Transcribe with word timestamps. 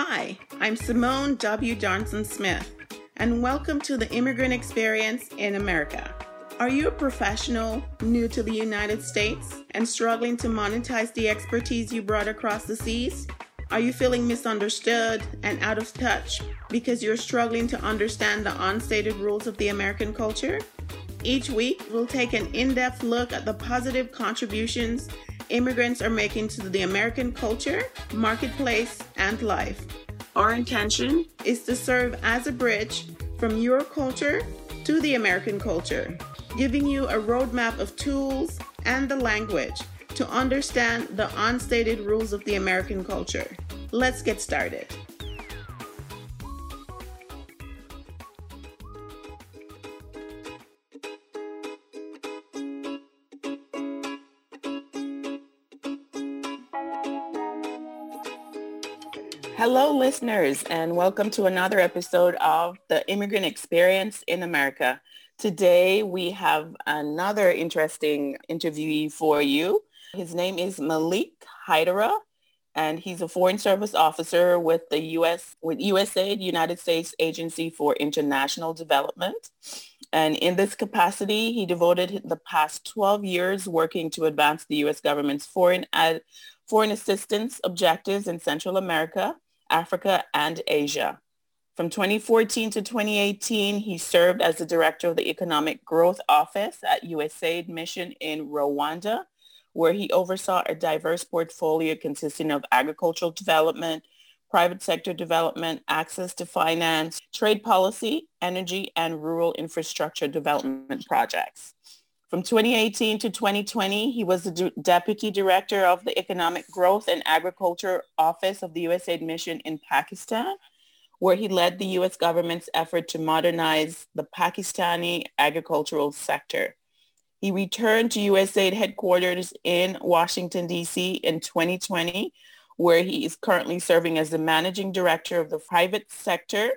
Hi, 0.00 0.38
I'm 0.60 0.76
Simone 0.76 1.34
W. 1.34 1.74
Johnson 1.74 2.24
Smith, 2.24 2.72
and 3.16 3.42
welcome 3.42 3.80
to 3.80 3.96
the 3.96 4.08
Immigrant 4.12 4.52
Experience 4.54 5.24
in 5.38 5.56
America. 5.56 6.14
Are 6.60 6.68
you 6.68 6.86
a 6.86 6.92
professional 6.92 7.82
new 8.00 8.28
to 8.28 8.44
the 8.44 8.52
United 8.52 9.02
States 9.02 9.56
and 9.72 9.88
struggling 9.88 10.36
to 10.36 10.46
monetize 10.46 11.12
the 11.14 11.28
expertise 11.28 11.92
you 11.92 12.00
brought 12.00 12.28
across 12.28 12.62
the 12.62 12.76
seas? 12.76 13.26
Are 13.72 13.80
you 13.80 13.92
feeling 13.92 14.28
misunderstood 14.28 15.20
and 15.42 15.60
out 15.64 15.78
of 15.78 15.92
touch 15.94 16.42
because 16.70 17.02
you're 17.02 17.16
struggling 17.16 17.66
to 17.66 17.82
understand 17.82 18.46
the 18.46 18.68
unstated 18.68 19.16
rules 19.16 19.48
of 19.48 19.56
the 19.56 19.66
American 19.66 20.14
culture? 20.14 20.60
Each 21.24 21.50
week, 21.50 21.82
we'll 21.90 22.06
take 22.06 22.34
an 22.34 22.54
in 22.54 22.72
depth 22.72 23.02
look 23.02 23.32
at 23.32 23.44
the 23.44 23.54
positive 23.54 24.12
contributions 24.12 25.08
immigrants 25.50 26.02
are 26.02 26.10
making 26.10 26.48
to 26.48 26.68
the 26.68 26.82
American 26.82 27.32
culture, 27.32 27.82
marketplace, 28.14 28.98
and 29.16 29.40
life. 29.42 29.86
Our 30.36 30.52
intention 30.52 31.26
is 31.44 31.62
to 31.64 31.74
serve 31.74 32.18
as 32.22 32.46
a 32.46 32.52
bridge 32.52 33.06
from 33.38 33.58
your 33.58 33.82
culture 33.82 34.42
to 34.84 35.00
the 35.00 35.14
American 35.14 35.58
culture, 35.58 36.16
giving 36.56 36.86
you 36.86 37.06
a 37.06 37.14
roadmap 37.14 37.78
of 37.78 37.96
tools 37.96 38.58
and 38.84 39.08
the 39.08 39.16
language 39.16 39.80
to 40.14 40.28
understand 40.28 41.08
the 41.16 41.30
unstated 41.36 42.00
rules 42.00 42.32
of 42.32 42.44
the 42.44 42.56
American 42.56 43.04
culture. 43.04 43.56
Let's 43.92 44.22
get 44.22 44.40
started. 44.40 44.86
Hello, 59.58 59.90
listeners, 59.90 60.62
and 60.70 60.94
welcome 60.94 61.30
to 61.30 61.46
another 61.46 61.80
episode 61.80 62.36
of 62.36 62.78
The 62.88 63.04
Immigrant 63.10 63.44
Experience 63.44 64.22
in 64.28 64.44
America. 64.44 65.00
Today, 65.36 66.04
we 66.04 66.30
have 66.30 66.76
another 66.86 67.50
interesting 67.50 68.36
interviewee 68.48 69.10
for 69.10 69.42
you. 69.42 69.82
His 70.14 70.32
name 70.32 70.60
is 70.60 70.78
Malick 70.78 71.32
Haidara, 71.68 72.12
and 72.76 73.00
he's 73.00 73.20
a 73.20 73.26
Foreign 73.26 73.58
Service 73.58 73.96
Officer 73.96 74.60
with 74.60 74.82
the 74.90 75.00
U.S. 75.18 75.56
with 75.60 75.80
USAID, 75.80 76.40
United 76.40 76.78
States 76.78 77.12
Agency 77.18 77.68
for 77.68 77.96
International 77.96 78.72
Development. 78.72 79.50
And 80.12 80.36
in 80.36 80.54
this 80.54 80.76
capacity, 80.76 81.52
he 81.52 81.66
devoted 81.66 82.22
the 82.24 82.38
past 82.48 82.86
12 82.92 83.24
years 83.24 83.66
working 83.66 84.08
to 84.10 84.26
advance 84.26 84.66
the 84.66 84.76
U.S. 84.76 85.00
government's 85.00 85.46
foreign, 85.46 85.84
ad, 85.92 86.20
foreign 86.68 86.92
assistance 86.92 87.60
objectives 87.64 88.28
in 88.28 88.38
Central 88.38 88.76
America 88.76 89.34
Africa, 89.70 90.24
and 90.34 90.60
Asia. 90.66 91.20
From 91.76 91.90
2014 91.90 92.70
to 92.70 92.82
2018, 92.82 93.78
he 93.78 93.98
served 93.98 94.42
as 94.42 94.56
the 94.56 94.66
director 94.66 95.08
of 95.08 95.16
the 95.16 95.30
Economic 95.30 95.84
Growth 95.84 96.20
Office 96.28 96.78
at 96.82 97.04
USAID 97.04 97.68
Mission 97.68 98.12
in 98.20 98.48
Rwanda, 98.48 99.20
where 99.74 99.92
he 99.92 100.10
oversaw 100.10 100.64
a 100.66 100.74
diverse 100.74 101.22
portfolio 101.22 101.94
consisting 101.94 102.50
of 102.50 102.64
agricultural 102.72 103.30
development, 103.30 104.02
private 104.50 104.82
sector 104.82 105.12
development, 105.12 105.82
access 105.86 106.34
to 106.34 106.46
finance, 106.46 107.20
trade 107.32 107.62
policy, 107.62 108.28
energy, 108.42 108.90
and 108.96 109.22
rural 109.22 109.52
infrastructure 109.54 110.26
development 110.26 111.06
projects. 111.06 111.74
From 112.28 112.42
2018 112.42 113.20
to 113.20 113.30
2020, 113.30 114.12
he 114.12 114.22
was 114.22 114.44
the 114.44 114.70
Deputy 114.82 115.30
Director 115.30 115.86
of 115.86 116.04
the 116.04 116.18
Economic 116.18 116.70
Growth 116.70 117.08
and 117.08 117.22
Agriculture 117.26 118.02
Office 118.18 118.62
of 118.62 118.74
the 118.74 118.84
USAID 118.84 119.22
Mission 119.22 119.60
in 119.60 119.80
Pakistan, 119.88 120.56
where 121.20 121.36
he 121.36 121.48
led 121.48 121.78
the 121.78 121.86
U.S. 121.86 122.18
government's 122.18 122.68
effort 122.74 123.08
to 123.08 123.18
modernize 123.18 124.08
the 124.14 124.26
Pakistani 124.36 125.24
agricultural 125.38 126.12
sector. 126.12 126.76
He 127.40 127.50
returned 127.50 128.10
to 128.12 128.20
USAID 128.20 128.74
headquarters 128.74 129.54
in 129.64 129.96
Washington, 130.02 130.66
D.C. 130.66 131.12
in 131.12 131.40
2020, 131.40 132.34
where 132.76 133.02
he 133.04 133.24
is 133.24 133.36
currently 133.36 133.78
serving 133.78 134.18
as 134.18 134.28
the 134.28 134.38
Managing 134.38 134.92
Director 134.92 135.40
of 135.40 135.48
the 135.48 135.58
Private 135.58 136.12
Sector 136.12 136.72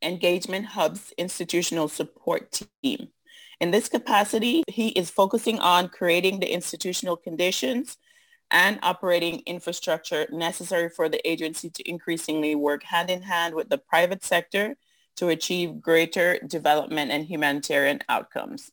Engagement 0.00 0.64
Hub's 0.68 1.12
Institutional 1.18 1.88
Support 1.88 2.62
Team. 2.82 3.08
In 3.60 3.70
this 3.70 3.88
capacity, 3.88 4.62
he 4.68 4.88
is 4.88 5.10
focusing 5.10 5.58
on 5.58 5.88
creating 5.88 6.40
the 6.40 6.52
institutional 6.52 7.16
conditions 7.16 7.96
and 8.50 8.78
operating 8.82 9.42
infrastructure 9.46 10.26
necessary 10.30 10.88
for 10.88 11.08
the 11.08 11.26
agency 11.28 11.70
to 11.70 11.88
increasingly 11.88 12.54
work 12.54 12.82
hand 12.82 13.10
in 13.10 13.22
hand 13.22 13.54
with 13.54 13.68
the 13.68 13.78
private 13.78 14.22
sector 14.24 14.76
to 15.16 15.28
achieve 15.28 15.80
greater 15.80 16.38
development 16.46 17.10
and 17.10 17.24
humanitarian 17.24 18.00
outcomes. 18.08 18.70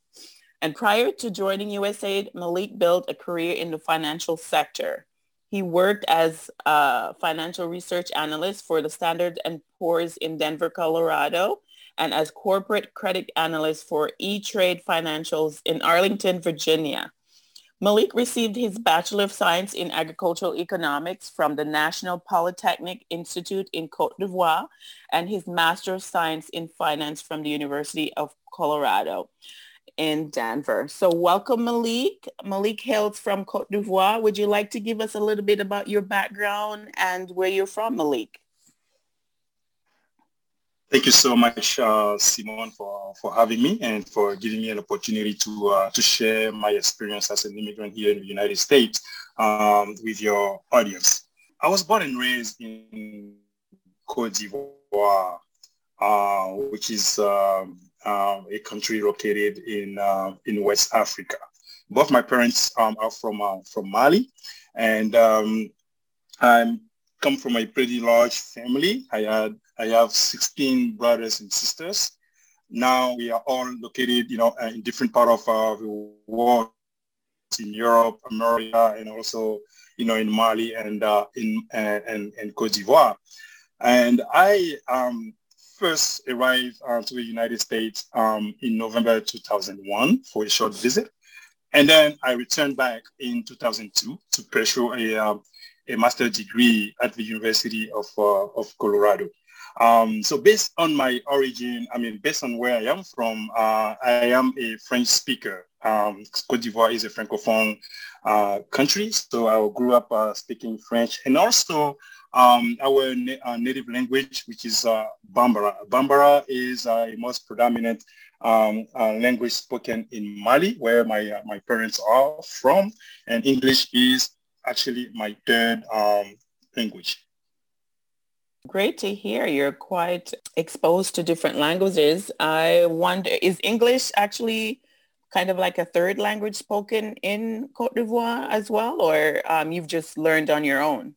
And 0.62 0.76
prior 0.76 1.12
to 1.12 1.32
joining 1.32 1.70
USAID, 1.70 2.34
Malick 2.34 2.78
built 2.78 3.06
a 3.10 3.16
career 3.16 3.56
in 3.56 3.72
the 3.72 3.80
financial 3.80 4.38
sector. 4.38 5.06
He 5.50 5.62
worked 5.62 6.06
as 6.08 6.50
a 6.66 7.14
financial 7.16 7.68
research 7.68 8.12
analyst 8.16 8.66
for 8.66 8.82
the 8.82 8.90
Standard 8.90 9.40
& 9.60 9.80
Poor's 9.80 10.18
in 10.18 10.38
Denver, 10.38 10.70
Colorado, 10.70 11.62
and 12.02 12.16
as 12.16 12.32
corporate 12.32 12.96
credit 12.96 13.30
analyst 13.36 13.88
for 13.88 14.12
E-Trade 14.18 14.82
Financials 14.90 15.62
in 15.66 15.84
Arlington, 15.84 16.42
Virginia. 16.42 17.12
Malick 17.82 18.14
received 18.16 18.56
his 18.56 18.80
Bachelor 18.80 19.26
of 19.26 19.32
Science 19.32 19.74
in 19.74 19.92
Agricultural 19.92 20.56
Economics 20.56 21.30
from 21.30 21.56
the 21.56 21.66
National 21.66 22.18
Polytechnic 22.18 23.06
Institute 23.12 23.70
in 23.72 23.88
Cote 23.88 24.16
d'Ivoire 24.20 24.68
and 25.12 25.30
his 25.30 25.46
Master 25.48 25.94
of 25.94 26.04
Science 26.04 26.50
in 26.50 26.68
Finance 26.68 27.22
from 27.22 27.44
the 27.44 27.52
University 27.52 28.12
of 28.16 28.34
Colorado 28.52 29.30
in 29.96 30.32
Denver. 30.32 30.88
So 30.88 31.14
welcome 31.14 31.62
Malick. 31.62 32.28
Malick 32.44 32.82
hails 32.82 33.20
from 33.20 33.46
Cote 33.46 33.72
d'Ivoire. 33.72 34.22
Would 34.24 34.40
you 34.40 34.48
like 34.48 34.72
to 34.72 34.80
give 34.80 35.02
us 35.02 35.14
a 35.14 35.20
little 35.20 35.46
bit 35.46 35.60
about 35.60 35.88
your 35.88 36.02
background 36.02 36.90
and 36.98 37.30
where 37.30 37.50
you're 37.50 37.68
from, 37.68 37.98
Malick? 37.98 38.41
Thank 40.92 41.06
you 41.06 41.14
so 41.14 41.38
much, 41.38 41.80
uh, 41.80 42.18
Simon, 42.18 42.70
for, 42.72 43.14
for 43.22 43.34
having 43.34 43.64
me 43.64 43.80
and 43.80 44.06
for 44.10 44.36
giving 44.36 44.60
me 44.60 44.72
an 44.72 44.80
opportunity 44.80 45.34
to 45.36 45.70
uh, 45.70 45.90
to 45.92 46.02
share 46.02 46.52
my 46.52 46.72
experience 46.72 47.32
as 47.32 47.46
an 47.46 47.58
immigrant 47.58 47.94
here 47.94 48.12
in 48.12 48.20
the 48.20 48.26
United 48.26 48.58
States 48.58 49.00
um, 49.38 49.96
with 50.04 50.22
your 50.22 50.60
audience. 50.70 51.30
I 51.62 51.70
was 51.70 51.82
born 51.82 52.02
and 52.02 52.20
raised 52.20 52.60
in 52.60 53.36
Cote 54.06 54.34
d'Ivoire, 54.34 55.40
uh, 56.02 56.48
which 56.72 56.90
is 56.90 57.18
um, 57.20 57.80
uh, 58.04 58.42
a 58.52 58.60
country 58.60 59.02
located 59.02 59.60
in 59.60 59.98
uh, 59.98 60.34
in 60.46 60.62
West 60.62 60.94
Africa. 60.94 61.38
Both 61.90 62.12
my 62.12 62.22
parents 62.22 62.70
um, 62.78 62.98
are 63.00 63.12
from 63.12 63.42
uh, 63.42 63.60
from 63.72 63.90
Mali, 63.90 64.28
and 64.76 65.16
um, 65.16 65.70
I'm 66.42 66.82
come 67.22 67.38
from 67.38 67.56
a 67.56 67.66
pretty 67.66 68.00
large 68.00 68.38
family. 68.38 69.06
I 69.12 69.20
had 69.22 69.56
I 69.78 69.86
have 69.88 70.12
16 70.12 70.98
brothers 70.98 71.40
and 71.40 71.52
sisters. 71.52 72.12
Now 72.70 73.16
we 73.16 73.32
are 73.32 73.44
all 73.48 73.68
located, 73.80 74.30
you 74.30 74.38
know, 74.38 74.54
in 74.62 74.82
different 74.82 75.14
part 75.14 75.30
of 75.30 75.42
uh, 75.48 75.76
the 75.76 76.14
world, 76.28 76.70
in 77.60 77.74
Europe, 77.74 78.20
America, 78.30 78.96
and 78.98 79.10
also, 79.10 79.60
you 79.98 80.06
know, 80.06 80.16
in 80.16 80.30
Mali 80.30 80.74
and 80.76 81.04
uh, 81.04 81.26
in 81.36 81.64
and, 81.74 82.34
and 82.40 82.56
Cote 82.56 82.74
d'Ivoire. 82.74 83.16
And 83.80 84.22
I 84.34 84.78
um, 84.88 85.34
first 85.78 86.22
arrived 86.30 86.80
uh, 86.88 87.02
to 87.02 87.16
the 87.16 87.24
United 87.24 87.60
States 87.60 88.06
um, 88.14 88.54
in 88.62 88.78
November 88.78 89.20
2001 89.20 90.24
for 90.24 90.46
a 90.46 90.50
short 90.50 90.76
visit. 90.76 91.10
And 91.74 91.88
then 91.88 92.18
I 92.24 92.34
returned 92.34 92.78
back 92.78 93.02
in 93.20 93.44
2002 93.44 94.20
to 94.34 94.44
pursue 94.44 94.94
a, 94.94 95.16
uh, 95.18 95.36
a 95.92 95.98
master's 95.98 96.32
degree 96.32 96.96
at 97.02 97.14
the 97.14 97.24
University 97.24 97.92
of, 97.92 98.06
uh, 98.18 98.46
of 98.56 98.74
Colorado. 98.80 99.30
Um, 99.80 100.22
so 100.22 100.38
based 100.38 100.74
on 100.78 100.94
my 100.94 101.22
origin, 101.28 101.88
I 101.94 101.98
mean, 101.98 102.20
based 102.22 102.44
on 102.44 102.58
where 102.58 102.78
I 102.78 102.84
am 102.92 103.04
from, 103.04 103.50
uh, 103.56 103.96
I 104.04 104.32
am 104.32 104.54
a 104.58 104.78
French 104.78 105.08
speaker. 105.08 105.68
Um, 105.84 106.24
Cote 106.50 106.62
d'Ivoire 106.62 106.94
is 106.94 107.06
a 107.06 107.10
Francophone 107.10 107.80
uh, 108.26 108.60
country, 108.70 109.12
so 109.12 109.48
I 109.48 109.74
grew 109.74 109.94
up 109.94 110.12
uh, 110.12 110.34
speaking 110.34 110.78
French. 110.78 111.20
And 111.26 111.38
also 111.38 111.98
um, 112.34 112.78
our 112.82 113.16
na 113.16 113.34
uh, 113.44 113.58
native 113.58 113.88
language, 113.90 114.44
which 114.46 114.66
is 114.66 114.86
uh, 114.86 115.06
Bambara. 115.34 115.76
Bambara 115.90 116.44
is 116.48 116.86
uh, 116.86 117.10
a 117.12 117.16
most 117.18 117.48
predominant 117.48 118.04
um, 118.42 118.88
language 118.96 119.54
spoken 119.54 120.08
in 120.12 120.40
Mali, 120.44 120.76
where 120.80 121.04
my, 121.04 121.42
my 121.46 121.60
parents 121.68 122.00
are 122.08 122.36
from. 122.44 122.92
And 123.28 123.46
English 123.46 123.88
is 123.94 124.30
actually 124.66 125.10
my 125.14 125.36
third 125.46 125.84
um, 125.94 126.36
language. 126.76 127.26
Great 128.68 128.98
to 129.00 129.14
hear. 129.14 129.48
You're 129.48 129.72
quite 129.72 130.34
exposed 130.56 131.16
to 131.16 131.24
different 131.24 131.58
languages. 131.58 132.32
I 132.40 132.86
wonder, 132.86 133.32
is 133.42 133.60
English 133.64 134.12
actually 134.16 134.82
kind 135.34 135.50
of 135.50 135.58
like 135.58 135.78
a 135.78 135.86
third 135.86 136.20
language 136.20 136.56
spoken 136.56 137.16
in 137.24 137.70
Cote 137.74 137.96
d'Ivoire 137.96 138.48
as 138.50 138.70
well, 138.70 139.02
or 139.02 139.42
um, 139.46 139.72
you've 139.72 139.88
just 139.88 140.18
learned 140.18 140.50
on 140.50 140.64
your 140.64 140.82
own? 140.82 141.16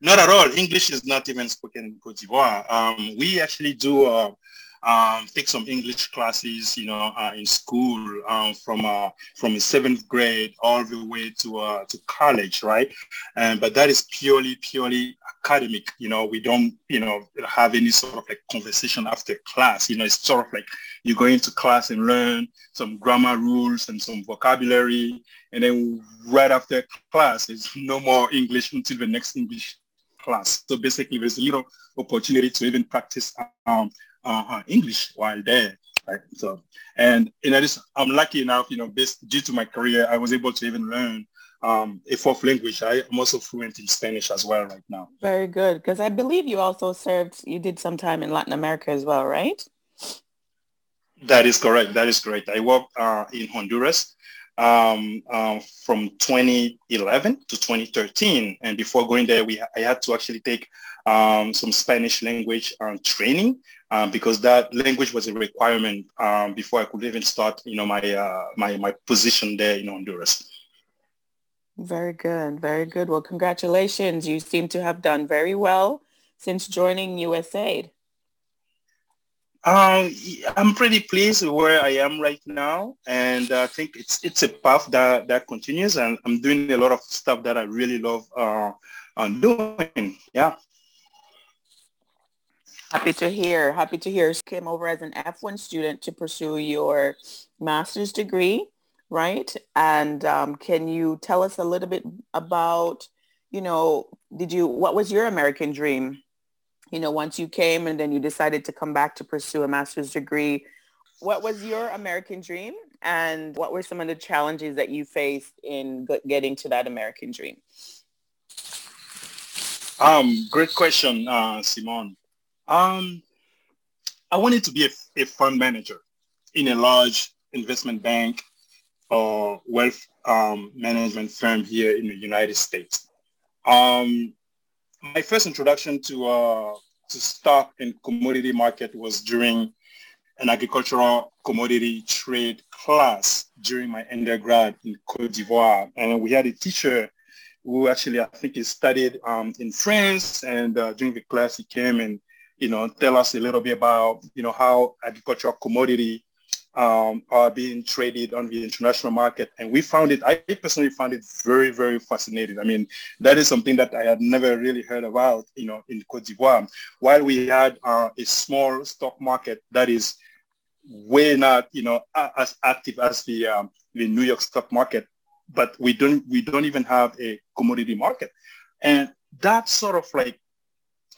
Not 0.00 0.20
at 0.20 0.28
all. 0.28 0.46
English 0.52 0.90
is 0.90 1.04
not 1.04 1.28
even 1.28 1.48
spoken 1.48 1.84
in 1.84 1.98
Cote 2.02 2.16
d'Ivoire. 2.16 2.70
Um, 2.70 3.16
we 3.18 3.40
actually 3.40 3.74
do 3.74 4.04
uh, 4.04 4.30
um, 4.82 5.26
take 5.34 5.48
some 5.48 5.66
English 5.66 6.08
classes, 6.08 6.76
you 6.76 6.86
know, 6.86 7.12
uh, 7.16 7.32
in 7.34 7.46
school 7.46 8.22
um, 8.28 8.54
from 8.54 8.84
uh, 8.84 9.10
from 9.36 9.58
seventh 9.58 10.08
grade 10.08 10.54
all 10.60 10.84
the 10.84 11.04
way 11.06 11.30
to 11.38 11.58
uh, 11.58 11.84
to 11.86 11.98
college, 12.06 12.62
right? 12.62 12.92
And 13.36 13.60
but 13.60 13.74
that 13.74 13.88
is 13.88 14.06
purely 14.10 14.56
purely 14.56 15.16
academic. 15.44 15.90
You 15.98 16.08
know, 16.08 16.24
we 16.24 16.40
don't 16.40 16.74
you 16.88 17.00
know 17.00 17.28
have 17.46 17.74
any 17.74 17.90
sort 17.90 18.14
of 18.14 18.24
like 18.28 18.40
conversation 18.50 19.06
after 19.06 19.36
class. 19.44 19.90
You 19.90 19.96
know, 19.96 20.04
it's 20.04 20.20
sort 20.20 20.46
of 20.46 20.52
like 20.52 20.66
you 21.02 21.14
go 21.14 21.24
into 21.24 21.50
class 21.50 21.90
and 21.90 22.06
learn 22.06 22.48
some 22.72 22.98
grammar 22.98 23.36
rules 23.36 23.88
and 23.88 24.00
some 24.00 24.24
vocabulary, 24.24 25.22
and 25.52 25.62
then 25.62 26.02
right 26.26 26.50
after 26.50 26.84
class, 27.10 27.46
there's 27.46 27.68
no 27.76 28.00
more 28.00 28.32
English 28.32 28.72
until 28.72 28.98
the 28.98 29.06
next 29.06 29.36
English 29.36 29.76
class. 30.20 30.64
So 30.68 30.76
basically, 30.76 31.18
there's 31.18 31.38
a 31.38 31.42
little 31.42 31.64
opportunity 31.96 32.50
to 32.50 32.64
even 32.66 32.84
practice 32.84 33.34
um, 33.66 33.90
uh, 34.28 34.62
English 34.66 35.12
while 35.16 35.42
there. 35.42 35.78
Right. 36.06 36.20
So, 36.34 36.62
and 36.96 37.30
in 37.42 37.54
addition, 37.54 37.82
I'm 37.96 38.08
lucky 38.08 38.40
enough, 38.40 38.70
you 38.70 38.76
know, 38.76 38.88
based 38.88 39.28
due 39.28 39.42
to 39.42 39.52
my 39.52 39.64
career, 39.64 40.06
I 40.08 40.16
was 40.16 40.32
able 40.32 40.52
to 40.52 40.66
even 40.66 40.88
learn 40.88 41.26
um, 41.62 42.00
a 42.10 42.16
fourth 42.16 42.44
language. 42.44 42.82
I, 42.82 43.02
am 43.10 43.18
also 43.18 43.38
fluent 43.38 43.78
in 43.78 43.86
Spanish 43.86 44.30
as 44.30 44.44
well 44.44 44.64
right 44.64 44.82
now. 44.88 45.08
Very 45.20 45.46
good. 45.46 45.74
Because 45.74 46.00
I 46.00 46.08
believe 46.08 46.46
you 46.46 46.60
also 46.60 46.92
served, 46.92 47.40
you 47.44 47.58
did 47.58 47.78
some 47.78 47.96
time 47.96 48.22
in 48.22 48.30
Latin 48.30 48.52
America 48.52 48.90
as 48.90 49.04
well, 49.04 49.26
right? 49.26 49.62
That 51.24 51.46
is 51.46 51.58
correct. 51.58 51.94
That 51.94 52.08
is 52.08 52.20
correct. 52.20 52.48
I 52.48 52.60
worked 52.60 52.92
uh, 52.96 53.24
in 53.32 53.48
Honduras 53.48 54.14
um, 54.58 55.22
uh, 55.30 55.60
from 55.84 56.10
2011 56.18 57.44
to 57.46 57.56
2013. 57.56 58.58
And 58.60 58.76
before 58.76 59.06
going 59.06 59.26
there, 59.26 59.44
we 59.44 59.62
I 59.76 59.80
had 59.80 60.02
to 60.02 60.14
actually 60.14 60.40
take 60.40 60.68
um, 61.06 61.54
some 61.54 61.72
Spanish 61.72 62.22
language 62.22 62.74
um, 62.80 62.98
training 62.98 63.60
um, 63.90 64.10
because 64.10 64.40
that 64.42 64.74
language 64.74 65.14
was 65.14 65.28
a 65.28 65.32
requirement 65.32 66.06
um, 66.18 66.54
before 66.54 66.80
I 66.80 66.84
could 66.84 67.04
even 67.04 67.22
start, 67.22 67.62
you 67.64 67.76
know, 67.76 67.86
my, 67.86 68.00
uh, 68.00 68.46
my, 68.56 68.76
my 68.76 68.92
position 69.06 69.56
there 69.56 69.78
in 69.78 69.88
Honduras. 69.88 70.46
Very 71.78 72.12
good. 72.12 72.60
Very 72.60 72.84
good. 72.84 73.08
Well, 73.08 73.22
congratulations. 73.22 74.26
You 74.26 74.40
seem 74.40 74.68
to 74.68 74.82
have 74.82 75.00
done 75.00 75.26
very 75.26 75.54
well 75.54 76.02
since 76.36 76.66
joining 76.66 77.16
USAID. 77.16 77.90
Um, 79.64 80.14
I'm 80.56 80.74
pretty 80.74 81.00
pleased 81.00 81.42
with 81.42 81.52
where 81.52 81.82
I 81.82 81.90
am 81.90 82.20
right 82.20 82.40
now, 82.46 82.94
and 83.06 83.50
I 83.50 83.66
think 83.66 83.96
it's 83.96 84.24
it's 84.24 84.42
a 84.44 84.48
path 84.48 84.86
that 84.92 85.26
that 85.28 85.46
continues, 85.48 85.96
and 85.96 86.16
I'm 86.24 86.40
doing 86.40 86.70
a 86.70 86.76
lot 86.76 86.92
of 86.92 87.00
stuff 87.02 87.42
that 87.42 87.58
I 87.58 87.62
really 87.62 87.98
love 87.98 88.26
uh, 88.36 88.72
doing. 89.28 90.16
Yeah. 90.32 90.54
Happy 92.90 93.12
to 93.14 93.28
hear. 93.28 93.72
Happy 93.72 93.98
to 93.98 94.10
hear. 94.10 94.30
You 94.30 94.40
came 94.46 94.66
over 94.66 94.88
as 94.88 95.02
an 95.02 95.12
F1 95.12 95.58
student 95.58 96.00
to 96.02 96.12
pursue 96.12 96.56
your 96.56 97.16
master's 97.60 98.12
degree, 98.12 98.66
right? 99.10 99.54
And 99.76 100.24
um, 100.24 100.56
can 100.56 100.88
you 100.88 101.18
tell 101.20 101.42
us 101.42 101.58
a 101.58 101.64
little 101.64 101.88
bit 101.88 102.02
about, 102.32 103.06
you 103.50 103.60
know, 103.60 104.08
did 104.34 104.54
you, 104.54 104.66
what 104.66 104.94
was 104.94 105.12
your 105.12 105.26
American 105.26 105.72
dream? 105.72 106.22
You 106.90 107.00
know, 107.00 107.10
once 107.10 107.38
you 107.38 107.48
came 107.48 107.86
and 107.86 108.00
then 108.00 108.12
you 108.12 108.20
decided 108.20 108.64
to 108.66 108.72
come 108.72 108.92
back 108.92 109.14
to 109.16 109.24
pursue 109.24 109.62
a 109.62 109.68
master's 109.68 110.12
degree, 110.12 110.64
what 111.20 111.42
was 111.42 111.64
your 111.64 111.88
American 111.88 112.40
dream? 112.40 112.74
And 113.02 113.56
what 113.56 113.72
were 113.72 113.82
some 113.82 114.00
of 114.00 114.08
the 114.08 114.14
challenges 114.14 114.76
that 114.76 114.88
you 114.88 115.04
faced 115.04 115.52
in 115.62 116.08
getting 116.26 116.56
to 116.56 116.68
that 116.70 116.86
American 116.86 117.30
dream? 117.30 117.56
Um, 120.00 120.46
great 120.50 120.74
question, 120.74 121.26
uh, 121.28 121.62
Simone. 121.62 122.16
Um, 122.66 123.22
I 124.30 124.36
wanted 124.36 124.64
to 124.64 124.72
be 124.72 124.86
a, 124.86 125.22
a 125.22 125.24
fund 125.24 125.58
manager 125.58 126.00
in 126.54 126.68
a 126.68 126.74
large 126.74 127.32
investment 127.52 128.02
bank 128.02 128.42
or 129.10 129.60
wealth 129.66 130.00
um, 130.24 130.72
management 130.74 131.30
firm 131.30 131.64
here 131.64 131.96
in 131.96 132.06
the 132.08 132.14
United 132.14 132.56
States. 132.56 133.08
Um, 133.66 134.34
my 135.02 135.22
first 135.22 135.46
introduction 135.46 136.00
to 136.02 136.26
uh, 136.26 136.74
to 137.08 137.20
stock 137.20 137.72
and 137.80 137.94
commodity 138.02 138.52
market 138.52 138.94
was 138.94 139.20
during 139.22 139.72
an 140.40 140.48
agricultural 140.48 141.32
commodity 141.44 142.02
trade 142.02 142.62
class 142.70 143.46
during 143.60 143.88
my 143.88 144.06
undergrad 144.12 144.76
in 144.84 144.94
Cote 145.08 145.32
d'Ivoire. 145.32 145.90
And 145.96 146.20
we 146.20 146.30
had 146.30 146.46
a 146.46 146.52
teacher 146.52 147.10
who 147.64 147.88
actually, 147.88 148.20
I 148.20 148.26
think 148.26 148.54
he 148.54 148.62
studied 148.62 149.18
um, 149.26 149.52
in 149.58 149.72
France. 149.72 150.44
And 150.44 150.78
uh, 150.78 150.92
during 150.92 151.14
the 151.14 151.22
class, 151.22 151.56
he 151.56 151.64
came 151.64 151.98
and 152.00 152.20
you 152.58 152.68
know, 152.68 152.88
tell 152.88 153.16
us 153.16 153.34
a 153.34 153.40
little 153.40 153.60
bit 153.60 153.76
about, 153.76 154.24
you 154.34 154.42
know, 154.42 154.52
how 154.52 154.96
agricultural 155.04 155.54
commodity 155.54 156.24
um, 156.78 157.24
are 157.28 157.50
being 157.50 157.82
traded 157.82 158.32
on 158.32 158.46
the 158.48 158.62
international 158.62 159.10
market. 159.10 159.50
And 159.58 159.72
we 159.72 159.82
found 159.82 160.12
it, 160.12 160.22
I 160.24 160.36
personally 160.36 160.90
found 160.90 161.12
it 161.12 161.24
very, 161.44 161.70
very 161.72 161.98
fascinating. 161.98 162.60
I 162.60 162.62
mean, 162.62 162.86
that 163.18 163.36
is 163.36 163.48
something 163.48 163.74
that 163.76 163.92
I 163.94 164.04
had 164.04 164.20
never 164.20 164.56
really 164.56 164.82
heard 164.82 165.02
about, 165.02 165.46
you 165.56 165.66
know, 165.66 165.82
in 165.88 166.04
Cote 166.08 166.24
d'Ivoire. 166.24 166.70
While 167.00 167.24
we 167.24 167.48
had 167.48 167.80
uh, 167.82 168.10
a 168.16 168.24
small 168.24 168.84
stock 168.84 169.20
market 169.20 169.60
that 169.72 169.88
is 169.88 170.14
way 170.88 171.36
not, 171.36 171.66
you 171.72 171.82
know, 171.82 172.00
as 172.14 172.54
active 172.62 173.00
as 173.00 173.24
the, 173.24 173.48
um, 173.48 173.70
the 173.94 174.06
New 174.06 174.22
York 174.22 174.40
stock 174.40 174.70
market, 174.70 175.08
but 175.52 175.74
we 175.80 175.92
don't, 175.92 176.22
we 176.28 176.42
don't 176.42 176.64
even 176.64 176.84
have 176.84 177.18
a 177.20 177.40
commodity 177.56 177.96
market. 177.96 178.30
And 178.82 179.10
that 179.40 179.68
sort 179.68 179.96
of 179.96 180.06
like 180.14 180.38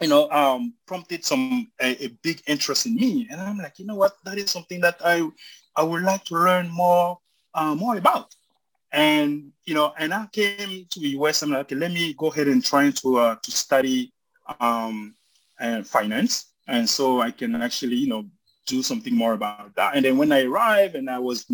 you 0.01 0.09
know, 0.09 0.31
um, 0.31 0.75
prompted 0.87 1.25
some 1.25 1.71
a, 1.81 2.05
a, 2.05 2.09
big 2.23 2.43
interest 2.47 2.87
in 2.87 2.97
me, 2.97 3.29
and 3.31 3.41
I'm 3.41 3.59
like, 3.59 3.79
you 3.79 3.87
know 3.87 3.97
what, 3.97 4.17
that 4.25 4.39
is 4.39 4.51
something 4.51 4.81
that 4.81 4.97
I 5.05 5.29
I 5.77 5.83
would 5.83 6.03
like 6.03 6.25
to 6.27 6.35
learn 6.35 6.71
more 6.71 7.19
uh, 7.55 7.75
more 7.75 7.97
about. 7.97 8.35
And 8.93 9.53
you 9.67 9.75
know, 9.75 9.93
and 9.99 10.13
I 10.15 10.27
came 10.33 10.87
to 10.91 11.01
the 11.01 11.09
US. 11.21 11.43
I'm 11.43 11.51
like, 11.51 11.61
okay, 11.61 11.77
let 11.77 11.93
me 11.93 12.15
go 12.15 12.29
ahead 12.29 12.49
and 12.49 12.65
try 12.65 12.91
to 12.91 13.19
uh, 13.19 13.37
to 13.43 13.51
study 13.51 14.13
um, 14.59 15.15
and 15.61 15.87
finance, 15.87 16.53
and 16.67 16.89
so 16.89 17.21
I 17.21 17.31
can 17.31 17.55
actually 17.57 17.97
you 17.97 18.09
know 18.09 18.25
do 18.67 18.83
something 18.83 19.15
more 19.15 19.35
about 19.35 19.75
that. 19.77 19.97
And 19.97 20.05
then 20.05 20.17
when 20.17 20.33
I 20.33 20.45
arrived, 20.45 20.95
and 20.95 21.11
I 21.11 21.19
was 21.19 21.47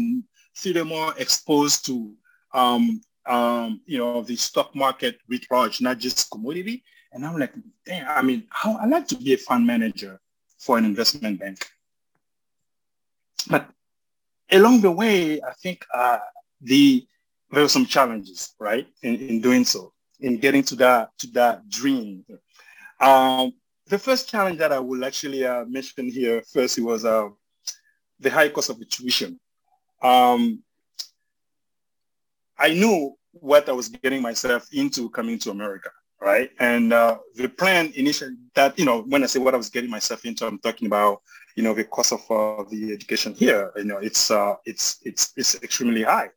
still 0.55 0.85
more 0.85 1.15
exposed 1.19 1.85
to 1.87 2.15
um, 2.55 3.01
um, 3.27 3.81
you 3.87 3.99
know 3.99 4.23
the 4.23 4.37
stock 4.37 4.75
market 4.75 5.19
writ 5.29 5.47
large, 5.51 5.81
not 5.81 5.99
just 5.99 6.31
commodity, 6.31 6.85
and 7.17 7.25
I'm 7.25 7.39
like, 7.39 7.55
damn, 7.87 8.07
I 8.07 8.21
mean, 8.21 8.45
how 8.51 8.77
I 8.77 8.85
like 8.85 9.09
to 9.09 9.17
be 9.17 9.33
a 9.33 9.39
fund 9.39 9.67
manager 9.67 10.21
for 10.59 10.77
an 10.77 10.85
investment 10.85 11.41
bank. 11.41 11.67
But 13.49 13.71
along 14.53 14.83
the 14.83 14.91
way, 14.91 15.41
I 15.41 15.53
think 15.63 15.85
uh, 15.95 16.19
the 16.61 17.07
there 17.51 17.63
were 17.63 17.69
some 17.69 17.87
challenges, 17.87 18.55
right, 18.61 18.87
in, 19.03 19.15
in 19.17 19.41
doing 19.41 19.65
so, 19.65 19.95
in 20.21 20.37
getting 20.37 20.63
to 20.65 20.77
that 20.77 21.11
to 21.21 21.27
that 21.29 21.67
dream. 21.71 22.23
Um, 23.01 23.55
the 23.87 23.99
first 23.99 24.29
challenge 24.29 24.59
that 24.59 24.73
I 24.73 24.79
will 24.79 25.03
actually 25.03 25.47
uh, 25.47 25.65
mention 25.65 26.11
here 26.11 26.43
first, 26.53 26.79
was 26.81 27.07
uh, 27.07 27.29
the 28.21 28.29
high 28.29 28.51
cost 28.51 28.69
of 28.69 28.79
the 28.79 28.85
tuition. 28.85 29.41
Um, 30.03 30.63
I 32.59 32.75
knew 32.75 33.15
what 33.33 33.71
I 33.71 33.73
was 33.73 33.89
getting 33.89 34.21
myself 34.21 34.67
into 34.73 35.09
coming 35.09 35.39
to 35.39 35.51
America 35.51 35.91
right? 36.21 36.51
And 36.59 36.93
uh, 36.93 37.19
the 37.35 37.49
plan 37.49 37.93
initially 37.95 38.37
that, 38.55 38.79
you 38.79 38.85
know, 38.85 39.03
when 39.03 39.23
I 39.23 39.27
say 39.27 39.39
what 39.39 39.55
I 39.55 39.57
was 39.57 39.71
getting 39.71 39.91
myself 39.91 40.25
into, 40.25 40.47
I'm 40.47 40.59
talking 40.59 40.87
about, 40.87 41.23
you 41.55 41.63
know, 41.63 41.75
the 41.75 41.85
cost 41.85 42.13
of 42.13 42.21
uh, 42.31 42.65
the 42.71 42.93
education 42.93 43.35
here, 43.35 43.73
you 43.77 43.85
know, 43.85 43.99
it's, 43.99 44.31
uh, 44.31 44.55
it's, 44.65 44.99
it's, 45.05 45.33
it's 45.37 45.55
extremely 45.63 46.03
high. 46.03 46.29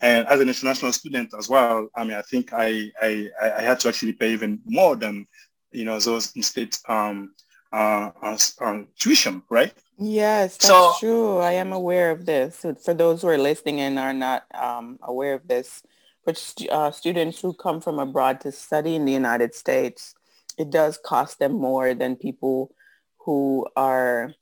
And 0.00 0.26
as 0.28 0.40
an 0.40 0.48
international 0.48 0.92
student 0.92 1.34
as 1.36 1.48
well, 1.48 1.88
I 1.94 2.04
mean, 2.04 2.16
I 2.16 2.22
think 2.22 2.52
I, 2.52 2.90
I, 3.02 3.28
I 3.42 3.62
had 3.62 3.80
to 3.80 3.88
actually 3.88 4.12
pay 4.12 4.32
even 4.32 4.60
more 4.64 4.94
than, 4.94 5.26
you 5.72 5.84
know, 5.84 5.98
those 5.98 6.32
in-state 6.36 6.78
um, 6.88 7.34
uh, 7.72 8.10
uh, 8.22 8.82
tuition, 8.98 9.42
right? 9.50 9.74
Yes, 9.98 10.56
that's 10.56 10.68
so, 10.68 10.92
true. 11.00 11.38
I 11.38 11.52
am 11.52 11.72
aware 11.72 12.10
of 12.12 12.24
this. 12.24 12.64
For 12.84 12.94
those 12.94 13.22
who 13.22 13.28
are 13.28 13.38
listening 13.38 13.80
and 13.80 13.98
are 13.98 14.12
not 14.12 14.44
um, 14.54 14.98
aware 15.02 15.34
of 15.34 15.48
this, 15.48 15.82
for 16.24 16.34
uh, 16.70 16.90
students 16.90 17.40
who 17.40 17.54
come 17.54 17.80
from 17.80 17.98
abroad 17.98 18.40
to 18.42 18.52
study 18.52 18.94
in 18.94 19.04
the 19.04 19.12
United 19.12 19.54
States, 19.54 20.14
it 20.58 20.70
does 20.70 20.98
cost 21.04 21.38
them 21.38 21.52
more 21.52 21.94
than 21.94 22.16
people 22.16 22.74
who 23.18 23.66
are 23.76 24.34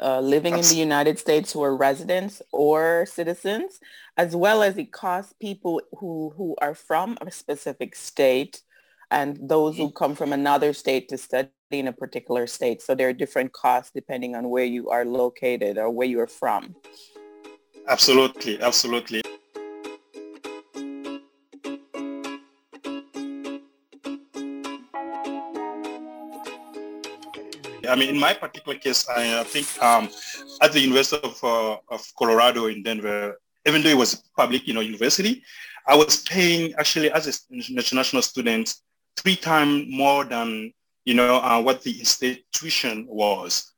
uh, 0.00 0.20
living 0.20 0.54
in 0.54 0.62
the 0.62 0.76
United 0.76 1.18
States 1.18 1.52
who 1.52 1.62
are 1.62 1.76
residents 1.76 2.42
or 2.52 3.06
citizens, 3.06 3.80
as 4.16 4.36
well 4.36 4.62
as 4.62 4.78
it 4.78 4.92
costs 4.92 5.32
people 5.40 5.80
who, 5.98 6.32
who 6.36 6.54
are 6.60 6.74
from 6.74 7.18
a 7.20 7.30
specific 7.30 7.96
state 7.96 8.62
and 9.10 9.38
those 9.42 9.76
who 9.76 9.90
come 9.90 10.14
from 10.14 10.32
another 10.32 10.72
state 10.72 11.08
to 11.08 11.18
study 11.18 11.48
in 11.72 11.88
a 11.88 11.92
particular 11.92 12.46
state. 12.46 12.80
So 12.80 12.94
there 12.94 13.08
are 13.08 13.12
different 13.12 13.52
costs 13.52 13.90
depending 13.92 14.36
on 14.36 14.48
where 14.48 14.64
you 14.64 14.90
are 14.90 15.04
located 15.04 15.78
or 15.78 15.90
where 15.90 16.06
you 16.06 16.20
are 16.20 16.28
from. 16.28 16.76
Absolutely, 17.88 18.60
absolutely. 18.60 19.22
I 27.90 27.96
mean, 27.96 28.08
in 28.08 28.18
my 28.18 28.32
particular 28.32 28.78
case, 28.78 29.08
I, 29.08 29.40
I 29.40 29.44
think 29.44 29.66
um, 29.82 30.08
at 30.62 30.72
the 30.72 30.80
University 30.80 31.20
of, 31.26 31.42
uh, 31.42 31.76
of 31.88 32.00
Colorado 32.18 32.66
in 32.66 32.82
Denver, 32.82 33.40
even 33.66 33.82
though 33.82 33.90
it 33.90 33.96
was 33.96 34.14
a 34.14 34.18
public, 34.36 34.66
you 34.66 34.74
know, 34.74 34.80
university, 34.80 35.42
I 35.86 35.96
was 35.96 36.22
paying 36.22 36.72
actually 36.74 37.10
as 37.10 37.46
an 37.50 37.62
international 37.76 38.22
student 38.22 38.76
three 39.16 39.36
times 39.36 39.86
more 39.88 40.24
than, 40.24 40.72
you 41.04 41.14
know, 41.14 41.36
uh, 41.36 41.60
what 41.60 41.82
the 41.82 41.92
state 42.04 42.44
tuition 42.52 43.06
was. 43.08 43.72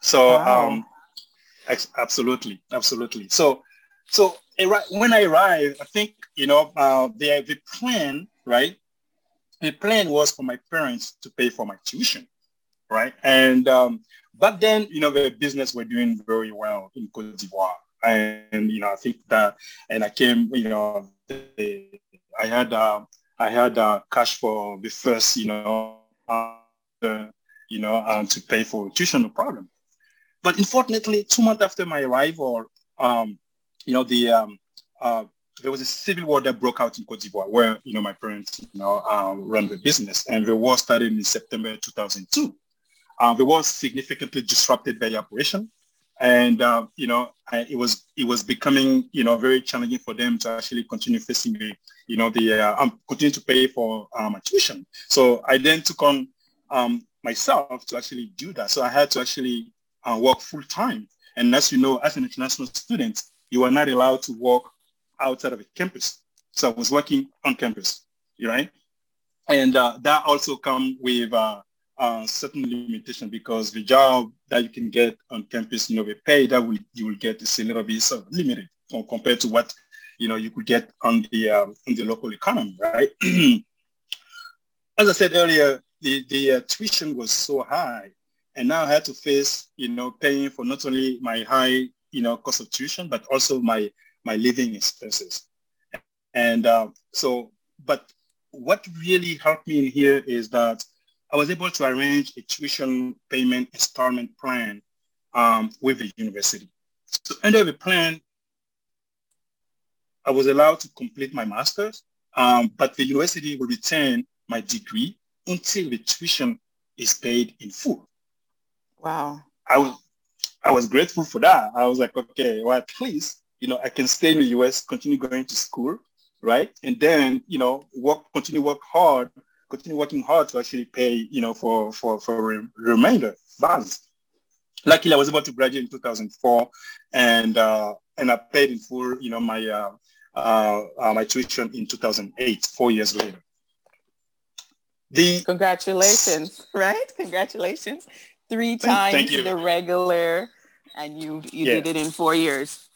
So 0.00 0.28
wow. 0.28 0.68
um, 0.68 0.86
absolutely, 1.96 2.60
absolutely. 2.72 3.28
So, 3.28 3.62
so 4.06 4.36
when 4.90 5.12
I 5.12 5.24
arrived, 5.24 5.76
I 5.80 5.84
think, 5.84 6.14
you 6.34 6.46
know, 6.46 6.72
uh, 6.76 7.08
the, 7.16 7.44
the 7.46 7.58
plan, 7.78 8.28
right? 8.44 8.76
The 9.60 9.72
plan 9.72 10.08
was 10.08 10.30
for 10.30 10.44
my 10.44 10.58
parents 10.70 11.16
to 11.22 11.30
pay 11.30 11.50
for 11.50 11.66
my 11.66 11.76
tuition, 11.84 12.26
right? 12.90 13.14
And 13.22 13.68
um, 13.68 14.00
back 14.34 14.60
then, 14.60 14.86
you 14.90 15.00
know, 15.00 15.10
the 15.10 15.30
business 15.30 15.74
were 15.74 15.84
doing 15.84 16.20
very 16.26 16.52
well 16.52 16.90
in 16.94 17.08
Cote 17.12 17.36
d'Ivoire. 17.36 17.74
And, 18.04 18.70
you 18.70 18.80
know, 18.80 18.92
I 18.92 18.96
think 18.96 19.16
that, 19.28 19.56
and 19.90 20.04
I 20.04 20.10
came, 20.10 20.50
you 20.54 20.68
know, 20.68 21.08
I 21.30 22.46
had, 22.46 22.72
uh, 22.72 23.04
I 23.38 23.50
had 23.50 23.78
uh, 23.78 24.00
cash 24.10 24.38
for 24.38 24.78
the 24.80 24.88
first, 24.88 25.36
you 25.36 25.46
know, 25.46 25.98
uh, 26.28 26.56
you 27.68 27.78
know, 27.78 27.96
um, 28.06 28.26
to 28.28 28.40
pay 28.42 28.64
for 28.64 28.90
tuition, 28.90 29.28
problem. 29.30 29.68
But 30.42 30.58
unfortunately, 30.58 31.24
two 31.24 31.42
months 31.42 31.62
after 31.62 31.84
my 31.84 32.02
arrival, 32.02 32.64
um, 32.98 33.38
you 33.84 33.92
know, 33.92 34.04
the 34.04 34.30
um, 34.30 34.58
uh, 35.00 35.24
there 35.62 35.70
was 35.70 35.80
a 35.80 35.84
civil 35.84 36.24
war 36.24 36.40
that 36.40 36.60
broke 36.60 36.80
out 36.80 36.98
in 36.98 37.04
Cote 37.04 37.20
d'Ivoire 37.20 37.48
where, 37.48 37.78
you 37.84 37.92
know, 37.92 38.00
my 38.00 38.12
parents, 38.12 38.60
you 38.60 38.80
know, 38.80 39.00
um, 39.00 39.48
run 39.48 39.66
the 39.68 39.76
business. 39.76 40.26
And 40.28 40.46
the 40.46 40.54
war 40.54 40.78
started 40.78 41.12
in 41.12 41.24
September 41.24 41.76
2002. 41.76 42.54
Uh, 43.20 43.34
the 43.34 43.44
war 43.44 43.62
significantly 43.62 44.42
disrupted 44.42 44.98
by 44.98 45.08
the 45.08 45.16
operation. 45.16 45.70
And, 46.20 46.62
uh, 46.62 46.86
you 46.96 47.06
know, 47.06 47.30
I, 47.50 47.60
it 47.70 47.76
was 47.76 48.04
it 48.16 48.26
was 48.26 48.42
becoming, 48.42 49.08
you 49.12 49.22
know, 49.24 49.36
very 49.36 49.60
challenging 49.60 50.00
for 50.00 50.14
them 50.14 50.38
to 50.38 50.50
actually 50.50 50.84
continue 50.84 51.20
facing 51.20 51.52
the, 51.52 51.72
you 52.06 52.16
know, 52.16 52.30
the, 52.30 52.60
uh, 52.60 52.82
um, 52.82 53.00
continue 53.08 53.30
to 53.30 53.40
pay 53.40 53.68
for 53.68 54.08
um, 54.18 54.36
tuition. 54.44 54.84
So 55.08 55.42
I 55.46 55.58
then 55.58 55.82
took 55.82 56.02
on 56.02 56.28
um, 56.70 57.06
myself 57.22 57.86
to 57.86 57.96
actually 57.96 58.32
do 58.36 58.52
that. 58.54 58.70
So 58.70 58.82
I 58.82 58.88
had 58.88 59.10
to 59.12 59.20
actually 59.20 59.72
uh, 60.04 60.18
work 60.20 60.40
full 60.40 60.62
time. 60.62 61.08
And 61.36 61.54
as 61.54 61.70
you 61.70 61.78
know, 61.78 61.98
as 61.98 62.16
an 62.16 62.24
international 62.24 62.66
student, 62.66 63.22
you 63.50 63.62
are 63.64 63.70
not 63.70 63.88
allowed 63.88 64.22
to 64.22 64.32
work 64.32 64.64
outside 65.20 65.52
of 65.52 65.60
a 65.60 65.64
campus. 65.76 66.22
So 66.52 66.70
I 66.70 66.72
was 66.74 66.90
working 66.90 67.28
on 67.44 67.54
campus, 67.54 68.06
right? 68.42 68.70
And 69.48 69.76
uh, 69.76 69.98
that 70.02 70.24
also 70.26 70.56
come 70.56 70.98
with 71.00 71.32
uh, 71.32 71.62
uh, 71.98 72.26
certain 72.26 72.62
limitation 72.62 73.28
because 73.28 73.70
the 73.70 73.82
job 73.82 74.30
that 74.48 74.62
you 74.62 74.68
can 74.68 74.90
get 74.90 75.16
on 75.30 75.44
campus, 75.44 75.90
you 75.90 75.96
know, 75.96 76.04
the 76.04 76.16
pay 76.24 76.46
that 76.46 76.60
will, 76.60 76.78
you 76.94 77.06
will 77.06 77.16
get 77.16 77.42
is 77.42 77.58
a 77.58 77.64
little 77.64 77.82
bit 77.82 78.00
sort 78.02 78.22
of 78.22 78.32
limited 78.32 78.68
compared 79.08 79.40
to 79.40 79.48
what, 79.48 79.72
you 80.18 80.28
know, 80.28 80.36
you 80.36 80.50
could 80.50 80.66
get 80.66 80.90
on 81.02 81.26
the, 81.30 81.50
um, 81.50 81.74
on 81.86 81.94
the 81.94 82.04
local 82.04 82.32
economy, 82.32 82.76
right? 82.80 83.10
As 84.98 85.08
I 85.08 85.12
said 85.12 85.32
earlier, 85.34 85.82
the, 86.00 86.24
the 86.28 86.52
uh, 86.52 86.60
tuition 86.68 87.16
was 87.16 87.30
so 87.30 87.62
high 87.62 88.12
and 88.58 88.66
now 88.66 88.82
I 88.82 88.90
had 88.90 89.04
to 89.04 89.14
face, 89.14 89.68
you 89.76 89.88
know, 89.88 90.10
paying 90.10 90.50
for 90.50 90.64
not 90.64 90.84
only 90.84 91.18
my 91.22 91.44
high, 91.44 91.84
you 92.10 92.22
know, 92.22 92.36
cost 92.36 92.60
of 92.60 92.68
tuition, 92.70 93.08
but 93.08 93.24
also 93.30 93.60
my 93.60 93.88
my 94.24 94.34
living 94.34 94.74
expenses. 94.74 95.46
And 96.34 96.66
uh, 96.66 96.88
so, 97.12 97.52
but 97.84 98.12
what 98.50 98.84
really 99.00 99.36
helped 99.36 99.68
me 99.68 99.78
in 99.78 99.92
here 99.92 100.24
is 100.26 100.50
that 100.50 100.82
I 101.32 101.36
was 101.36 101.50
able 101.50 101.70
to 101.70 101.84
arrange 101.84 102.32
a 102.36 102.42
tuition 102.42 103.14
payment 103.28 103.68
installment 103.72 104.36
plan 104.38 104.82
um, 105.34 105.70
with 105.80 105.98
the 105.98 106.10
university. 106.16 106.68
So 107.06 107.34
under 107.42 107.64
the 107.64 107.72
plan, 107.72 108.20
I 110.24 110.30
was 110.30 110.46
allowed 110.46 110.80
to 110.80 110.88
complete 110.96 111.34
my 111.34 111.44
master's, 111.44 112.02
um, 112.36 112.70
but 112.76 112.94
the 112.94 113.04
university 113.04 113.56
will 113.56 113.66
retain 113.66 114.26
my 114.48 114.60
degree 114.60 115.18
until 115.46 115.90
the 115.90 115.98
tuition 115.98 116.58
is 116.96 117.14
paid 117.14 117.54
in 117.60 117.70
full. 117.70 118.08
Wow. 118.98 119.42
I 119.66 119.78
was 119.78 119.94
I 120.64 120.70
was 120.72 120.88
grateful 120.88 121.24
for 121.24 121.38
that. 121.40 121.70
I 121.74 121.86
was 121.86 121.98
like, 121.98 122.16
okay, 122.16 122.62
well, 122.62 122.76
at 122.76 122.90
least 123.00 123.42
you 123.60 123.68
know, 123.68 123.80
I 123.82 123.88
can 123.88 124.06
stay 124.06 124.32
in 124.32 124.38
the 124.38 124.46
US, 124.58 124.84
continue 124.84 125.18
going 125.18 125.44
to 125.44 125.56
school, 125.56 125.98
right? 126.40 126.70
And 126.82 126.98
then, 127.00 127.42
you 127.46 127.58
know, 127.58 127.84
work, 127.94 128.22
continue 128.32 128.62
work 128.62 128.78
hard, 128.82 129.30
continue 129.68 129.98
working 129.98 130.22
hard 130.22 130.48
to 130.48 130.58
actually 130.58 130.84
pay, 130.84 131.28
you 131.30 131.40
know, 131.40 131.54
for, 131.54 131.92
for, 131.92 132.20
for 132.20 132.54
a 132.54 132.62
remainder 132.76 133.34
balance. 133.60 134.08
Luckily, 134.84 135.14
I 135.14 135.16
was 135.16 135.28
able 135.28 135.42
to 135.42 135.52
graduate 135.52 135.84
in 135.84 135.90
2004 135.90 136.70
and, 137.12 137.58
uh, 137.58 137.94
and 138.16 138.30
I 138.30 138.36
paid 138.36 138.70
in 138.70 138.78
full, 138.78 139.20
you 139.20 139.30
know, 139.30 139.40
my, 139.40 139.66
uh, 139.66 139.90
uh, 140.34 140.82
uh 141.00 141.14
my 141.14 141.24
tuition 141.24 141.70
in 141.74 141.86
2008, 141.86 142.66
four 142.66 142.90
years 142.90 143.14
later. 143.14 143.38
The 145.10 145.42
Congratulations, 145.42 146.66
right? 146.74 147.12
Congratulations. 147.16 148.06
Three 148.48 148.76
times 148.76 149.30
the 149.30 149.56
regular 149.56 150.48
and 150.96 151.22
you, 151.22 151.42
you 151.52 151.66
yes. 151.66 151.82
did 151.82 151.96
it 151.96 151.96
in 151.96 152.10
four 152.10 152.34
years. 152.34 152.88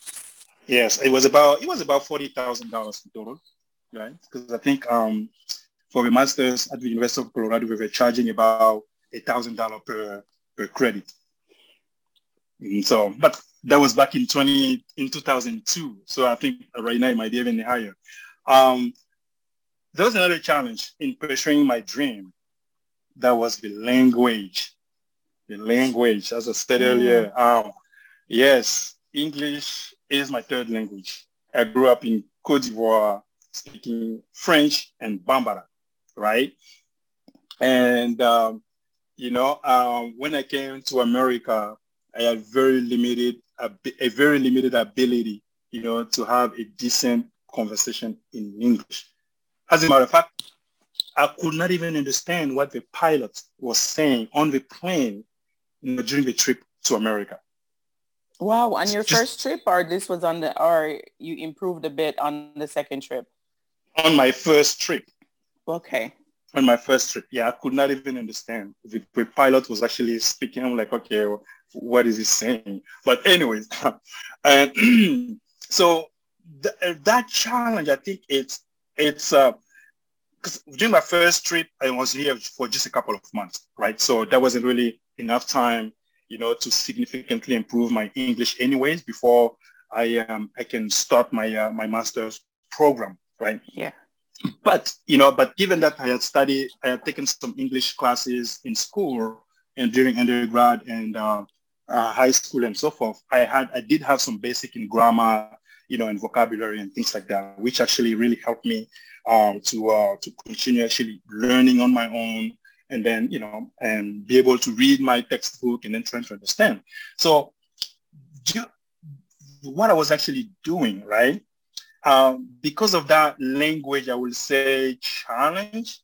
Yes, 0.66 1.00
it 1.02 1.10
was 1.10 1.24
about 1.24 1.62
it 1.62 1.68
was 1.68 1.80
about 1.80 2.06
forty 2.06 2.28
thousand 2.28 2.70
dollars 2.70 3.02
total, 3.12 3.40
right? 3.92 4.14
Because 4.22 4.52
I 4.52 4.58
think 4.58 4.90
um, 4.90 5.28
for 5.92 6.06
a 6.06 6.10
master's 6.10 6.70
at 6.72 6.80
the 6.80 6.88
University 6.88 7.20
of 7.26 7.32
Colorado, 7.32 7.66
we 7.66 7.76
were 7.76 7.88
charging 7.88 8.30
about 8.30 8.82
a 9.12 9.20
thousand 9.20 9.56
dollar 9.56 9.78
per 9.80 10.24
per 10.56 10.66
credit. 10.66 11.12
And 12.60 12.84
so, 12.84 13.14
but 13.18 13.40
that 13.64 13.78
was 13.78 13.92
back 13.92 14.14
in 14.14 14.26
twenty 14.26 14.84
in 14.96 15.08
two 15.08 15.20
thousand 15.20 15.66
two. 15.66 15.98
So 16.06 16.26
I 16.26 16.34
think 16.34 16.64
right 16.78 16.98
now 16.98 17.08
it 17.08 17.16
might 17.16 17.32
be 17.32 17.38
even 17.38 17.58
higher. 17.60 17.94
Um, 18.46 18.92
there 19.94 20.06
was 20.06 20.14
another 20.14 20.38
challenge 20.38 20.92
in 20.98 21.14
pursuing 21.16 21.66
my 21.66 21.80
dream. 21.80 22.32
That 23.16 23.32
was 23.32 23.58
the 23.58 23.68
language. 23.68 24.74
The 25.48 25.58
language, 25.58 26.32
as 26.32 26.48
I 26.48 26.52
said 26.52 26.80
mm. 26.80 26.86
earlier. 26.86 27.32
Um, 27.38 27.72
yes, 28.28 28.94
English 29.12 29.94
is 30.08 30.30
my 30.30 30.40
third 30.40 30.70
language. 30.70 31.26
I 31.54 31.64
grew 31.64 31.88
up 31.88 32.04
in 32.06 32.24
Cote 32.42 32.62
d'Ivoire 32.62 33.22
speaking 33.52 34.22
French 34.32 34.94
and 35.00 35.20
Bambara, 35.20 35.64
right? 36.16 36.52
And, 37.60 38.20
um, 38.20 38.62
you 39.16 39.30
know, 39.30 39.60
um, 39.64 40.14
when 40.18 40.34
I 40.34 40.42
came 40.42 40.82
to 40.82 41.00
America, 41.00 41.76
I 42.18 42.22
had 42.22 42.40
very 42.40 42.80
limited, 42.80 43.36
a, 43.58 44.08
very 44.08 44.38
limited 44.38 44.74
ability, 44.74 45.42
you 45.70 45.82
know, 45.82 46.04
to 46.04 46.24
have 46.24 46.58
a 46.58 46.64
decent 46.64 47.26
conversation 47.52 48.16
in 48.32 48.54
English. 48.60 49.06
As 49.70 49.84
a 49.84 49.88
matter 49.88 50.04
of 50.04 50.10
fact, 50.10 50.42
I 51.16 51.28
could 51.40 51.54
not 51.54 51.70
even 51.70 51.96
understand 51.96 52.56
what 52.56 52.70
the 52.70 52.82
pilot 52.92 53.40
was 53.58 53.78
saying 53.78 54.28
on 54.32 54.50
the 54.50 54.60
plane 54.60 55.24
you 55.80 55.96
know, 55.96 56.02
during 56.02 56.24
the 56.24 56.32
trip 56.32 56.64
to 56.84 56.96
America. 56.96 57.38
Wow, 58.40 58.72
on 58.74 58.90
your 58.90 59.04
first 59.04 59.40
trip 59.40 59.60
or 59.66 59.84
this 59.84 60.08
was 60.08 60.24
on 60.24 60.40
the, 60.40 60.60
or 60.60 61.00
you 61.18 61.36
improved 61.36 61.84
a 61.84 61.90
bit 61.90 62.18
on 62.18 62.52
the 62.56 62.66
second 62.66 63.02
trip? 63.02 63.26
On 64.04 64.16
my 64.16 64.32
first 64.32 64.80
trip. 64.80 65.04
Okay. 65.66 66.14
On 66.54 66.64
my 66.66 66.76
first 66.76 67.12
trip, 67.12 67.26
yeah, 67.30 67.48
I 67.48 67.52
could 67.52 67.72
not 67.72 67.90
even 67.90 68.18
understand. 68.18 68.74
The, 68.84 69.02
the 69.14 69.24
pilot 69.24 69.68
was 69.70 69.82
actually 69.82 70.18
speaking. 70.18 70.64
I'm 70.64 70.76
like, 70.76 70.92
okay, 70.92 71.26
what 71.72 72.06
is 72.06 72.18
he 72.18 72.24
saying? 72.24 72.82
But 73.04 73.26
anyways, 73.26 73.68
and 74.44 74.72
so 75.60 76.06
th- 76.62 76.74
uh, 76.82 76.94
that 77.04 77.28
challenge, 77.28 77.88
I 77.88 77.96
think 77.96 78.20
it's, 78.28 78.64
it's, 78.96 79.32
uh, 79.32 79.52
because 80.36 80.58
during 80.76 80.92
my 80.92 81.00
first 81.00 81.46
trip, 81.46 81.68
I 81.80 81.90
was 81.90 82.12
here 82.12 82.36
for 82.36 82.66
just 82.66 82.84
a 82.84 82.90
couple 82.90 83.14
of 83.14 83.22
months, 83.32 83.68
right? 83.78 83.98
So 84.00 84.24
that 84.24 84.42
wasn't 84.42 84.64
really 84.64 85.00
enough 85.16 85.46
time 85.46 85.92
you 86.32 86.38
know, 86.38 86.54
to 86.54 86.70
significantly 86.70 87.54
improve 87.54 87.92
my 87.92 88.10
English 88.14 88.56
anyways 88.58 89.02
before 89.02 89.54
I 89.92 90.16
um, 90.16 90.50
I 90.58 90.64
can 90.64 90.88
start 90.88 91.30
my 91.30 91.54
uh, 91.54 91.70
my 91.70 91.86
master's 91.86 92.40
program, 92.70 93.18
right? 93.38 93.60
Yeah. 93.66 93.92
But 94.62 94.92
you 95.06 95.18
know, 95.18 95.30
but 95.30 95.56
given 95.56 95.80
that 95.80 95.98
I 95.98 96.08
had 96.08 96.22
studied, 96.22 96.70
I 96.82 96.90
had 96.90 97.04
taken 97.04 97.26
some 97.26 97.54
English 97.58 97.94
classes 97.94 98.60
in 98.64 98.74
school 98.74 99.44
and 99.76 99.92
during 99.92 100.18
undergrad 100.18 100.82
and 100.86 101.16
uh, 101.16 101.44
uh, 101.88 102.12
high 102.12 102.30
school 102.30 102.64
and 102.64 102.76
so 102.76 102.90
forth, 102.90 103.22
I 103.30 103.40
had 103.40 103.70
I 103.74 103.80
did 103.80 104.02
have 104.02 104.20
some 104.20 104.38
basic 104.38 104.76
in 104.76 104.88
grammar, 104.88 105.48
you 105.88 105.98
know, 105.98 106.08
and 106.08 106.20
vocabulary 106.20 106.80
and 106.80 106.92
things 106.92 107.14
like 107.14 107.28
that, 107.28 107.58
which 107.58 107.80
actually 107.80 108.14
really 108.14 108.40
helped 108.44 108.64
me 108.64 108.88
um, 109.28 109.60
to 109.66 109.90
uh, 109.90 110.16
to 110.22 110.30
continue 110.44 110.84
actually 110.84 111.22
learning 111.30 111.80
on 111.80 111.92
my 111.92 112.08
own 112.08 112.52
and 112.90 113.04
then, 113.04 113.28
you 113.30 113.38
know, 113.38 113.70
and 113.80 114.26
be 114.26 114.36
able 114.36 114.58
to 114.58 114.70
read 114.72 115.00
my 115.00 115.22
textbook 115.22 115.84
and 115.84 115.94
then 115.94 116.02
trying 116.02 116.24
to 116.24 116.34
understand. 116.34 116.82
So 117.16 117.54
what 119.62 119.90
I 119.90 119.94
was 119.94 120.10
actually 120.10 120.50
doing, 120.62 121.04
right? 121.04 121.42
Um, 122.04 122.48
because 122.60 122.94
of 122.94 123.06
that 123.08 123.40
language, 123.40 124.08
I 124.08 124.14
will 124.14 124.32
say 124.32 124.96
challenge, 125.00 126.00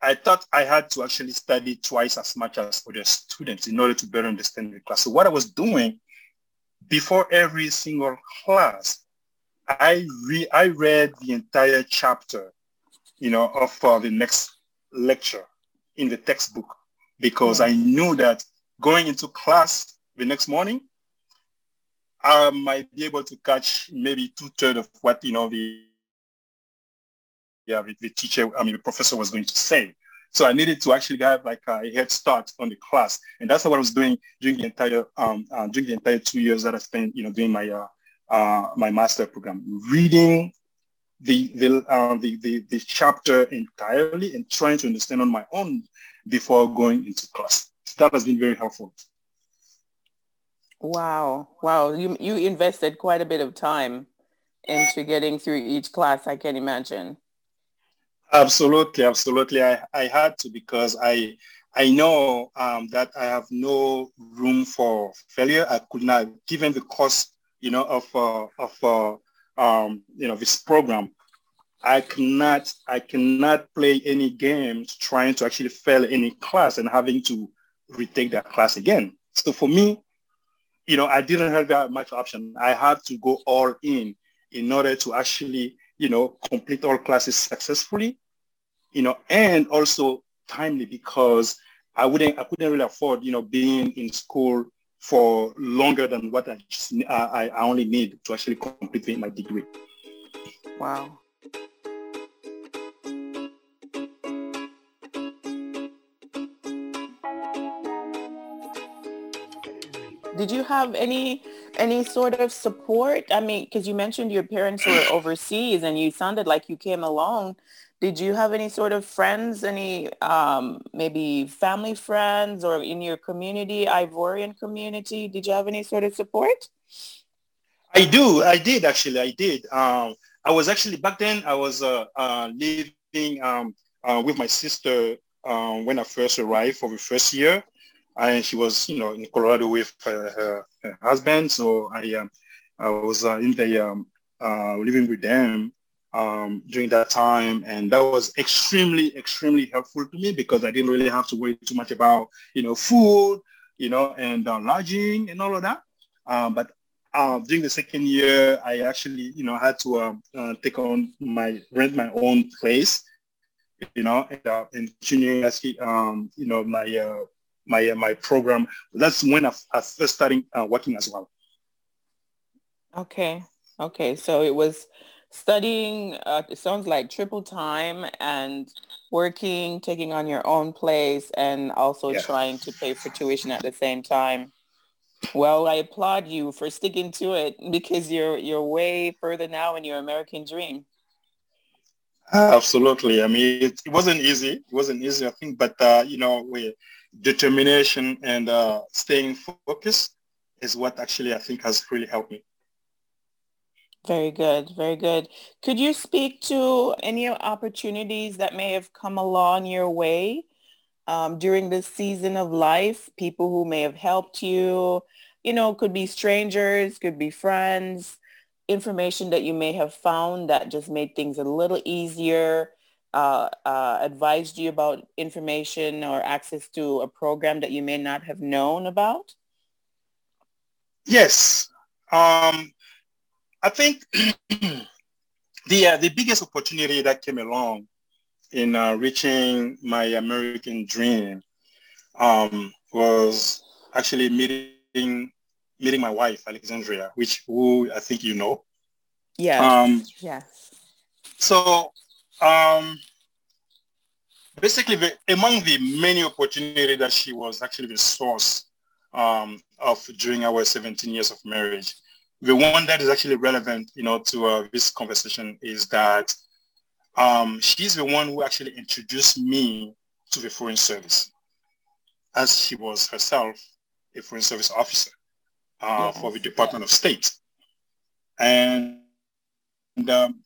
I 0.00 0.14
thought 0.14 0.46
I 0.52 0.64
had 0.64 0.90
to 0.90 1.02
actually 1.02 1.32
study 1.32 1.76
twice 1.76 2.18
as 2.18 2.36
much 2.36 2.58
as 2.58 2.82
other 2.88 3.04
students 3.04 3.66
in 3.66 3.80
order 3.80 3.94
to 3.94 4.06
better 4.06 4.28
understand 4.28 4.72
the 4.72 4.80
class. 4.80 5.00
So 5.00 5.10
what 5.10 5.26
I 5.26 5.30
was 5.30 5.46
doing 5.50 5.98
before 6.88 7.26
every 7.32 7.68
single 7.70 8.16
class, 8.44 9.04
I 9.66 10.06
re- 10.26 10.48
I 10.52 10.68
read 10.68 11.14
the 11.20 11.32
entire 11.32 11.82
chapter, 11.82 12.52
you 13.18 13.30
know, 13.30 13.48
of 13.48 13.78
uh, 13.82 13.98
the 13.98 14.10
next 14.10 14.50
lecture 14.92 15.46
in 15.96 16.08
the 16.08 16.18
textbook 16.18 16.66
because 17.18 17.60
I 17.60 17.72
knew 17.72 18.14
that 18.16 18.44
going 18.80 19.06
into 19.06 19.28
class 19.28 19.94
the 20.16 20.26
next 20.26 20.48
morning, 20.48 20.82
I 22.24 22.50
might 22.50 22.94
be 22.94 23.04
able 23.04 23.22
to 23.22 23.36
catch 23.36 23.90
maybe 23.92 24.32
two 24.36 24.48
thirds 24.56 24.78
of 24.78 24.88
what 25.02 25.22
you 25.22 25.32
know 25.32 25.48
the 25.48 25.82
yeah 27.66 27.82
the, 27.82 28.08
teacher 28.08 28.50
I 28.58 28.64
mean 28.64 28.72
the 28.72 28.78
professor 28.78 29.16
was 29.16 29.30
going 29.30 29.44
to 29.44 29.56
say. 29.56 29.94
So 30.30 30.46
I 30.46 30.52
needed 30.52 30.80
to 30.82 30.94
actually 30.94 31.18
have 31.18 31.44
like 31.44 31.60
a 31.68 31.88
head 31.92 32.10
start 32.10 32.50
on 32.58 32.68
the 32.70 32.76
class, 32.76 33.20
and 33.38 33.48
that's 33.48 33.64
what 33.64 33.74
I 33.74 33.78
was 33.78 33.92
doing 33.92 34.18
during 34.40 34.56
the 34.58 34.64
entire 34.64 35.04
um, 35.16 35.46
uh, 35.52 35.68
during 35.68 35.88
the 35.88 35.94
entire 35.94 36.18
two 36.18 36.40
years 36.40 36.62
that 36.62 36.74
I 36.74 36.78
spent 36.78 37.14
you 37.14 37.22
know 37.22 37.30
doing 37.30 37.52
my 37.52 37.68
uh, 37.68 37.86
uh, 38.30 38.70
my 38.76 38.90
master 38.90 39.26
program, 39.26 39.62
reading 39.90 40.52
the 41.20 41.52
the, 41.54 41.84
uh, 41.88 42.16
the 42.16 42.36
the 42.36 42.60
the 42.70 42.80
chapter 42.80 43.44
entirely 43.44 44.34
and 44.34 44.50
trying 44.50 44.78
to 44.78 44.86
understand 44.86 45.20
on 45.20 45.30
my 45.30 45.44
own 45.52 45.84
before 46.26 46.72
going 46.74 47.06
into 47.06 47.28
class. 47.28 47.70
So 47.84 47.94
that 47.98 48.14
has 48.14 48.24
been 48.24 48.38
very 48.38 48.54
helpful. 48.56 48.94
Wow. 50.84 51.48
Wow. 51.62 51.94
You, 51.94 52.14
you 52.20 52.36
invested 52.36 52.98
quite 52.98 53.22
a 53.22 53.24
bit 53.24 53.40
of 53.40 53.54
time 53.54 54.06
into 54.64 55.02
getting 55.02 55.38
through 55.38 55.56
each 55.56 55.90
class, 55.90 56.26
I 56.26 56.36
can 56.36 56.56
imagine. 56.56 57.16
Absolutely. 58.30 59.04
Absolutely. 59.04 59.62
I, 59.62 59.82
I 59.94 60.08
had 60.08 60.36
to 60.40 60.50
because 60.50 60.94
I, 61.02 61.38
I 61.74 61.90
know 61.90 62.52
um, 62.54 62.88
that 62.88 63.10
I 63.18 63.24
have 63.24 63.46
no 63.50 64.10
room 64.18 64.66
for 64.66 65.14
failure. 65.28 65.64
I 65.70 65.80
could 65.90 66.02
not, 66.02 66.28
given 66.46 66.74
the 66.74 66.82
cost, 66.82 67.32
you 67.62 67.70
know, 67.70 67.84
of, 67.84 68.04
uh, 68.14 68.46
of 68.58 68.76
uh, 68.82 69.16
um, 69.56 70.02
you 70.14 70.28
know, 70.28 70.36
this 70.36 70.58
program, 70.58 71.12
I 71.82 72.02
cannot, 72.02 72.70
I 72.86 73.00
cannot 73.00 73.72
play 73.74 74.02
any 74.04 74.28
games 74.28 74.96
trying 74.96 75.34
to 75.36 75.46
actually 75.46 75.70
fail 75.70 76.04
any 76.04 76.32
class 76.32 76.76
and 76.76 76.90
having 76.90 77.22
to 77.22 77.48
retake 77.88 78.32
that 78.32 78.52
class 78.52 78.76
again. 78.76 79.16
So 79.32 79.50
for 79.50 79.68
me, 79.68 80.03
you 80.86 80.96
know, 80.96 81.06
I 81.06 81.20
didn't 81.20 81.52
have 81.52 81.68
that 81.68 81.90
much 81.90 82.12
option. 82.12 82.54
I 82.60 82.74
had 82.74 83.02
to 83.04 83.18
go 83.18 83.40
all 83.46 83.74
in 83.82 84.14
in 84.52 84.70
order 84.70 84.94
to 84.94 85.14
actually, 85.14 85.76
you 85.98 86.08
know, 86.08 86.36
complete 86.48 86.84
all 86.84 86.98
classes 86.98 87.36
successfully, 87.36 88.18
you 88.92 89.02
know, 89.02 89.18
and 89.28 89.66
also 89.68 90.22
timely 90.46 90.84
because 90.84 91.58
I 91.96 92.06
wouldn't, 92.06 92.38
I 92.38 92.44
couldn't 92.44 92.70
really 92.70 92.84
afford, 92.84 93.24
you 93.24 93.32
know, 93.32 93.42
being 93.42 93.92
in 93.92 94.12
school 94.12 94.66
for 94.98 95.54
longer 95.58 96.06
than 96.06 96.30
what 96.30 96.48
I, 96.48 96.58
just, 96.68 96.94
I, 97.08 97.48
I 97.48 97.62
only 97.62 97.84
need 97.84 98.18
to 98.24 98.32
actually 98.32 98.56
complete 98.56 99.18
my 99.18 99.28
degree. 99.28 99.64
Wow. 100.78 101.18
Did 110.44 110.54
you 110.54 110.64
have 110.64 110.94
any 110.94 111.42
any 111.78 112.04
sort 112.04 112.34
of 112.34 112.52
support? 112.52 113.24
I 113.32 113.40
mean, 113.40 113.64
because 113.64 113.88
you 113.88 113.94
mentioned 113.94 114.30
your 114.30 114.42
parents 114.42 114.84
were 114.86 115.04
overseas 115.16 115.82
and 115.82 115.98
you 115.98 116.10
sounded 116.10 116.46
like 116.46 116.68
you 116.68 116.76
came 116.76 117.02
alone. 117.02 117.56
Did 118.02 118.20
you 118.20 118.34
have 118.34 118.52
any 118.52 118.68
sort 118.68 118.92
of 118.92 119.06
friends, 119.06 119.64
any 119.64 120.12
um, 120.20 120.82
maybe 120.92 121.46
family 121.46 121.94
friends 121.94 122.62
or 122.62 122.82
in 122.82 123.00
your 123.00 123.16
community, 123.16 123.86
Ivorian 123.86 124.52
community? 124.58 125.28
Did 125.28 125.46
you 125.46 125.54
have 125.54 125.66
any 125.66 125.82
sort 125.82 126.04
of 126.04 126.14
support? 126.14 126.68
I 127.94 128.04
do. 128.04 128.42
I 128.42 128.58
did 128.58 128.84
actually. 128.84 129.20
I 129.20 129.30
did. 129.30 129.64
Um, 129.72 130.14
I 130.44 130.50
was 130.50 130.68
actually 130.68 130.98
back 130.98 131.18
then. 131.18 131.42
I 131.46 131.54
was 131.54 131.82
uh, 131.82 132.04
uh, 132.16 132.50
living 132.54 133.42
um, 133.42 133.74
uh, 134.04 134.22
with 134.26 134.36
my 134.36 134.48
sister 134.62 135.16
um, 135.46 135.86
when 135.86 135.98
I 135.98 136.04
first 136.04 136.38
arrived 136.38 136.76
for 136.76 136.90
the 136.90 136.98
first 136.98 137.32
year 137.32 137.64
and 138.18 138.44
she 138.44 138.56
was, 138.56 138.88
you 138.88 138.98
know, 138.98 139.12
in 139.12 139.26
Colorado 139.32 139.68
with 139.68 139.92
her, 140.04 140.30
her, 140.30 140.66
her 140.82 140.98
husband. 141.02 141.50
So 141.50 141.90
I, 141.94 142.14
um, 142.14 142.30
I 142.78 142.88
was 142.88 143.24
uh, 143.24 143.38
in 143.38 143.52
the 143.52 143.86
um, 143.86 144.06
uh, 144.40 144.76
living 144.76 145.08
with 145.08 145.22
them 145.22 145.72
um, 146.12 146.62
during 146.68 146.88
that 146.90 147.10
time, 147.10 147.64
and 147.66 147.90
that 147.90 148.02
was 148.02 148.32
extremely, 148.38 149.16
extremely 149.16 149.66
helpful 149.66 150.06
to 150.06 150.18
me 150.18 150.32
because 150.32 150.64
I 150.64 150.70
didn't 150.70 150.90
really 150.90 151.08
have 151.08 151.26
to 151.28 151.36
worry 151.36 151.56
too 151.56 151.74
much 151.74 151.90
about, 151.90 152.28
you 152.54 152.62
know, 152.62 152.74
food, 152.74 153.40
you 153.78 153.88
know, 153.88 154.14
and 154.16 154.46
uh, 154.46 154.58
lodging 154.60 155.30
and 155.30 155.40
all 155.40 155.54
of 155.56 155.62
that. 155.62 155.82
Um, 156.26 156.54
but 156.54 156.70
uh, 157.12 157.38
during 157.40 157.62
the 157.62 157.70
second 157.70 158.06
year, 158.06 158.60
I 158.64 158.80
actually, 158.80 159.32
you 159.34 159.44
know, 159.44 159.58
had 159.58 159.78
to 159.80 160.00
um, 160.00 160.22
uh, 160.36 160.54
take 160.62 160.78
on 160.78 161.12
my 161.20 161.60
rent 161.72 161.94
my 161.96 162.10
own 162.12 162.50
place, 162.60 163.04
you 163.94 164.02
know, 164.02 164.26
and, 164.30 164.46
uh, 164.46 164.64
and 164.72 164.90
actually, 165.44 165.78
um, 165.80 166.30
you 166.36 166.46
know, 166.46 166.64
my 166.64 166.84
uh, 166.96 167.24
my 167.66 167.90
uh, 167.90 167.94
my 167.94 168.14
program. 168.14 168.66
That's 168.92 169.22
when 169.22 169.46
I, 169.46 169.52
I 169.72 169.80
first 169.80 170.14
started 170.14 170.44
uh, 170.52 170.66
working 170.68 170.96
as 170.96 171.08
well. 171.08 171.30
Okay. 172.96 173.42
Okay. 173.80 174.16
So 174.16 174.42
it 174.42 174.54
was 174.54 174.86
studying, 175.30 176.14
uh, 176.26 176.42
it 176.48 176.58
sounds 176.58 176.86
like 176.86 177.10
triple 177.10 177.42
time 177.42 178.06
and 178.20 178.72
working, 179.10 179.80
taking 179.80 180.12
on 180.12 180.26
your 180.28 180.46
own 180.46 180.72
place 180.72 181.30
and 181.36 181.72
also 181.72 182.10
yeah. 182.10 182.20
trying 182.20 182.58
to 182.58 182.72
pay 182.72 182.94
for 182.94 183.08
tuition 183.08 183.50
at 183.50 183.62
the 183.62 183.72
same 183.72 184.02
time. 184.02 184.52
Well, 185.34 185.66
I 185.66 185.74
applaud 185.74 186.28
you 186.28 186.52
for 186.52 186.70
sticking 186.70 187.10
to 187.12 187.32
it 187.32 187.56
because 187.70 188.12
you're 188.12 188.36
you're 188.36 188.62
way 188.62 189.16
further 189.20 189.48
now 189.48 189.74
in 189.74 189.82
your 189.82 189.98
American 189.98 190.44
dream. 190.44 190.84
Absolutely. 192.32 193.22
I 193.22 193.26
mean, 193.26 193.62
it, 193.62 193.80
it 193.86 193.92
wasn't 193.92 194.20
easy. 194.20 194.52
It 194.52 194.72
wasn't 194.72 195.02
easy, 195.02 195.26
I 195.26 195.30
think, 195.30 195.58
but 195.58 195.74
uh, 195.80 196.04
you 196.06 196.18
know, 196.18 196.46
we 196.48 196.74
determination 197.20 198.18
and 198.22 198.48
uh, 198.48 198.80
staying 198.92 199.36
focused 199.66 200.14
is 200.60 200.76
what 200.76 200.98
actually 200.98 201.34
I 201.34 201.38
think 201.38 201.62
has 201.62 201.84
really 201.90 202.06
helped 202.06 202.32
me. 202.32 202.42
Very 204.06 204.30
good, 204.30 204.70
very 204.76 204.96
good. 204.96 205.28
Could 205.62 205.78
you 205.78 205.94
speak 205.94 206.42
to 206.42 206.94
any 207.02 207.28
opportunities 207.28 208.36
that 208.36 208.54
may 208.54 208.72
have 208.72 208.92
come 208.92 209.16
along 209.16 209.64
your 209.64 209.88
way 209.88 210.44
um, 211.06 211.38
during 211.38 211.70
this 211.70 211.86
season 211.86 212.36
of 212.36 212.50
life? 212.50 213.08
People 213.16 213.48
who 213.48 213.64
may 213.64 213.80
have 213.80 213.94
helped 213.94 214.42
you, 214.42 215.02
you 215.42 215.54
know, 215.54 215.74
could 215.74 215.94
be 215.94 216.04
strangers, 216.04 216.98
could 216.98 217.18
be 217.18 217.30
friends, 217.30 218.18
information 218.68 219.30
that 219.30 219.42
you 219.42 219.54
may 219.54 219.72
have 219.72 219.94
found 219.94 220.50
that 220.50 220.70
just 220.70 220.90
made 220.90 221.16
things 221.16 221.38
a 221.38 221.44
little 221.44 221.80
easier 221.86 222.70
uh, 223.14 223.48
uh, 223.64 223.98
advised 224.00 224.58
you 224.58 224.68
about 224.68 225.06
information 225.16 226.02
or 226.02 226.20
access 226.20 226.68
to 226.70 227.00
a 227.00 227.08
program 227.08 227.60
that 227.60 227.70
you 227.70 227.80
may 227.80 227.96
not 227.96 228.24
have 228.24 228.40
known 228.40 228.86
about? 228.86 229.34
Yes. 231.06 231.68
Um, 232.10 232.72
I 233.62 233.70
think 233.70 234.04
the, 234.12 235.86
uh, 235.86 235.96
the 235.96 236.10
biggest 236.10 236.42
opportunity 236.42 237.02
that 237.02 237.22
came 237.22 237.38
along 237.38 237.86
in 238.50 238.74
uh, 238.74 238.94
reaching 238.94 239.78
my 239.80 240.04
American 240.04 240.84
dream 240.84 241.40
um, 242.18 242.72
was 242.92 243.62
actually 243.94 244.28
meeting 244.28 245.30
meeting 245.80 246.00
my 246.00 246.10
wife, 246.10 246.42
Alexandria, 246.46 247.10
which 247.14 247.42
who 247.46 247.90
I 247.94 248.00
think 248.00 248.24
you 248.24 248.34
know. 248.34 248.64
Yeah. 249.38 249.82
Um, 249.82 250.04
yes. 250.20 250.70
So 251.38 251.92
um, 252.40 252.98
basically, 254.60 254.96
the, 254.96 255.12
among 255.28 255.62
the 255.64 255.78
many 256.00 256.22
opportunities 256.22 256.98
that 256.98 257.12
she 257.12 257.32
was 257.32 257.62
actually 257.62 257.88
the 257.88 257.98
source 257.98 258.66
um, 259.12 259.60
of 259.78 260.04
during 260.18 260.44
our 260.44 260.64
17 260.64 261.12
years 261.12 261.30
of 261.30 261.38
marriage, 261.44 261.94
the 262.40 262.54
one 262.54 262.84
that 262.86 263.00
is 263.00 263.08
actually 263.08 263.36
relevant, 263.36 263.90
you 263.94 264.02
know, 264.02 264.18
to 264.18 264.46
uh, 264.46 264.64
this 264.72 264.90
conversation 264.90 265.58
is 265.62 265.86
that 265.86 266.34
um, 267.16 267.60
she's 267.60 267.94
the 267.94 268.04
one 268.04 268.28
who 268.28 268.42
actually 268.42 268.76
introduced 268.76 269.38
me 269.38 269.94
to 270.30 270.40
the 270.40 270.50
Foreign 270.50 270.76
Service, 270.76 271.30
as 272.34 272.58
she 272.58 272.74
was 272.74 273.08
herself 273.08 273.56
a 274.16 274.22
Foreign 274.22 274.42
Service 274.42 274.70
officer 274.70 275.10
uh, 275.80 276.12
for 276.12 276.32
the 276.32 276.38
Department 276.38 276.84
of 276.84 276.90
State. 276.90 277.32
And, 278.38 278.98
and 279.96 280.10
um, 280.10 280.40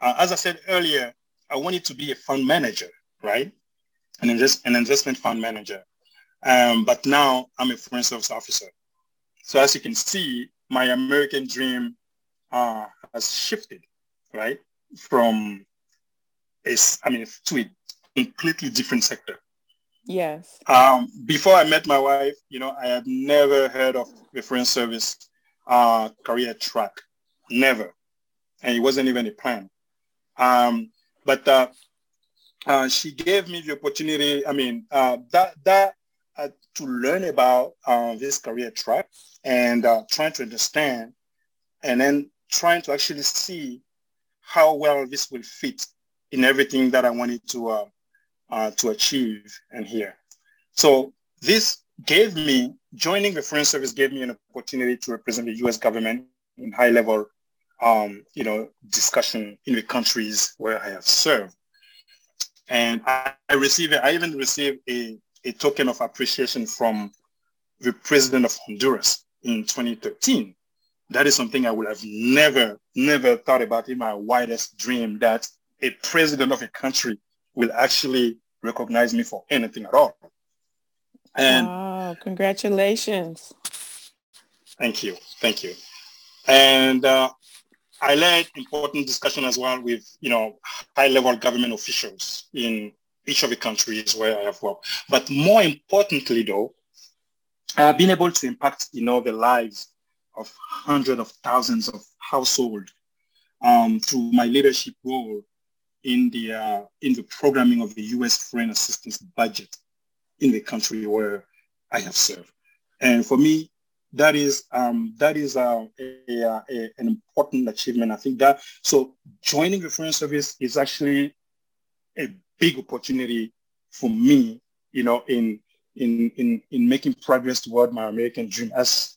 uh, 0.00 0.14
as 0.18 0.32
I 0.32 0.36
said 0.36 0.60
earlier, 0.68 1.14
I 1.50 1.56
wanted 1.56 1.84
to 1.86 1.94
be 1.94 2.12
a 2.12 2.14
fund 2.14 2.46
manager, 2.46 2.88
right? 3.22 3.52
An, 4.22 4.30
invest, 4.30 4.66
an 4.66 4.76
investment 4.76 5.18
fund 5.18 5.40
manager. 5.40 5.82
Um, 6.42 6.84
but 6.84 7.04
now 7.04 7.46
I'm 7.58 7.70
a 7.70 7.76
foreign 7.76 8.04
service 8.04 8.30
officer. 8.30 8.66
So 9.42 9.60
as 9.60 9.74
you 9.74 9.80
can 9.80 9.94
see, 9.94 10.48
my 10.68 10.84
American 10.86 11.46
dream 11.46 11.96
uh, 12.52 12.86
has 13.12 13.30
shifted, 13.30 13.82
right? 14.32 14.58
From 14.96 15.64
a, 16.66 16.76
I 17.04 17.10
mean, 17.10 17.26
to 17.46 17.58
a 17.58 17.70
completely 18.14 18.70
different 18.70 19.04
sector. 19.04 19.40
Yes. 20.04 20.58
Um, 20.66 21.08
before 21.26 21.54
I 21.54 21.64
met 21.68 21.86
my 21.86 21.98
wife, 21.98 22.34
you 22.48 22.58
know, 22.58 22.74
I 22.80 22.86
had 22.86 23.06
never 23.06 23.68
heard 23.68 23.96
of 23.96 24.08
Foreign 24.42 24.64
Service 24.64 25.16
uh, 25.66 26.08
career 26.24 26.54
track, 26.54 26.92
never, 27.50 27.94
and 28.62 28.76
it 28.76 28.80
wasn't 28.80 29.08
even 29.08 29.26
a 29.26 29.30
plan. 29.32 29.68
Um, 30.36 30.90
but 31.24 31.46
uh, 31.46 31.68
uh, 32.66 32.88
she 32.88 33.12
gave 33.12 33.48
me 33.48 33.60
the 33.60 33.72
opportunity. 33.72 34.46
I 34.46 34.52
mean, 34.52 34.86
uh, 34.90 35.18
that 35.32 35.54
that 35.64 35.94
uh, 36.36 36.48
to 36.74 36.86
learn 36.86 37.24
about 37.24 37.74
uh, 37.86 38.14
this 38.16 38.38
career 38.38 38.70
track 38.70 39.08
and 39.44 39.86
trying 40.10 40.32
to 40.32 40.42
understand, 40.42 41.12
and 41.82 42.00
then 42.00 42.30
trying 42.50 42.82
to 42.82 42.92
actually 42.92 43.22
see 43.22 43.82
how 44.40 44.74
well 44.74 45.06
this 45.06 45.30
will 45.30 45.42
fit 45.42 45.86
in 46.32 46.44
everything 46.44 46.90
that 46.90 47.04
I 47.04 47.10
wanted 47.10 47.46
to 47.50 47.68
uh, 47.68 47.84
uh, 48.50 48.70
to 48.72 48.90
achieve 48.90 49.58
and 49.70 49.86
here. 49.86 50.16
So 50.72 51.12
this 51.40 51.82
gave 52.04 52.34
me, 52.34 52.74
joining 52.94 53.34
the 53.34 53.42
Foreign 53.42 53.64
Service 53.64 53.92
gave 53.92 54.12
me 54.12 54.22
an 54.22 54.36
opportunity 54.52 54.96
to 54.96 55.12
represent 55.12 55.46
the 55.46 55.54
U.S. 55.58 55.76
government 55.76 56.26
in 56.58 56.72
high 56.72 56.90
level, 56.90 57.26
um, 57.82 58.22
you 58.34 58.44
know, 58.44 58.68
discussion 58.88 59.58
in 59.66 59.74
the 59.74 59.82
countries 59.82 60.54
where 60.58 60.80
I 60.82 60.90
have 60.90 61.04
served. 61.06 61.54
And 62.68 63.00
I, 63.06 63.32
I 63.48 63.54
received, 63.54 63.94
I 63.94 64.12
even 64.12 64.36
received 64.36 64.80
a, 64.88 65.18
a 65.44 65.52
token 65.52 65.88
of 65.88 66.00
appreciation 66.00 66.66
from 66.66 67.10
the 67.80 67.92
president 67.92 68.44
of 68.44 68.56
Honduras 68.66 69.24
in 69.42 69.64
2013 69.64 70.54
that 71.10 71.26
is 71.26 71.34
something 71.34 71.66
I 71.66 71.70
would 71.70 71.88
have 71.88 72.00
never, 72.04 72.78
never 72.94 73.36
thought 73.36 73.62
about 73.62 73.88
in 73.88 73.98
my 73.98 74.14
wildest 74.14 74.78
dream 74.78 75.18
that 75.18 75.46
a 75.82 75.90
president 76.02 76.52
of 76.52 76.62
a 76.62 76.68
country 76.68 77.18
will 77.54 77.72
actually 77.72 78.38
recognize 78.62 79.12
me 79.12 79.24
for 79.24 79.44
anything 79.50 79.84
at 79.84 79.94
all. 79.94 80.16
And 81.34 81.66
wow, 81.66 82.16
congratulations. 82.20 83.52
Thank 84.78 85.02
you. 85.02 85.16
Thank 85.40 85.64
you. 85.64 85.74
And 86.46 87.04
uh, 87.04 87.30
I 88.02 88.14
led 88.14 88.48
important 88.56 89.06
discussion 89.06 89.44
as 89.44 89.58
well 89.58 89.80
with, 89.80 90.04
you 90.20 90.30
know, 90.30 90.58
high-level 90.96 91.36
government 91.36 91.72
officials 91.72 92.48
in 92.54 92.92
each 93.26 93.42
of 93.42 93.50
the 93.50 93.56
countries 93.56 94.16
where 94.16 94.38
I 94.38 94.42
have 94.42 94.62
worked. 94.62 94.86
But 95.08 95.28
more 95.30 95.62
importantly, 95.62 96.42
though, 96.42 96.74
I've 97.76 97.98
been 97.98 98.10
able 98.10 98.32
to 98.32 98.46
impact, 98.46 98.88
you 98.92 99.04
know, 99.04 99.20
the 99.20 99.32
lives 99.32 99.88
of 100.36 100.52
hundreds 100.58 101.20
of 101.20 101.28
thousands 101.44 101.88
of 101.88 102.02
households 102.18 102.92
um, 103.62 104.00
through 104.00 104.32
my 104.32 104.46
leadership 104.46 104.94
role 105.04 105.42
in 106.02 106.30
the 106.30 106.54
uh, 106.54 106.82
in 107.02 107.12
the 107.12 107.22
programming 107.24 107.82
of 107.82 107.94
the 107.94 108.02
U.S. 108.16 108.48
foreign 108.50 108.70
assistance 108.70 109.18
budget 109.18 109.76
in 110.38 110.50
the 110.50 110.60
country 110.60 111.06
where 111.06 111.44
I 111.92 112.00
have 112.00 112.16
served. 112.16 112.50
And 113.00 113.24
for 113.24 113.36
me, 113.36 113.70
that 114.12 114.34
is 114.34 114.64
um, 114.72 115.14
that 115.18 115.36
is 115.36 115.56
uh, 115.56 115.86
a, 115.98 116.16
a, 116.28 116.64
a, 116.70 116.90
an 116.98 117.08
important 117.08 117.68
achievement. 117.68 118.12
I 118.12 118.16
think 118.16 118.38
that 118.38 118.60
so 118.82 119.14
joining 119.42 119.80
the 119.80 119.90
foreign 119.90 120.12
service 120.12 120.56
is 120.60 120.76
actually 120.76 121.34
a 122.18 122.28
big 122.58 122.78
opportunity 122.78 123.52
for 123.90 124.10
me, 124.10 124.60
you 124.92 125.02
know, 125.02 125.22
in 125.28 125.60
in 125.96 126.30
in 126.36 126.62
in 126.70 126.88
making 126.88 127.14
progress 127.14 127.60
toward 127.60 127.92
my 127.92 128.08
American 128.08 128.48
dream 128.48 128.72
as 128.74 129.16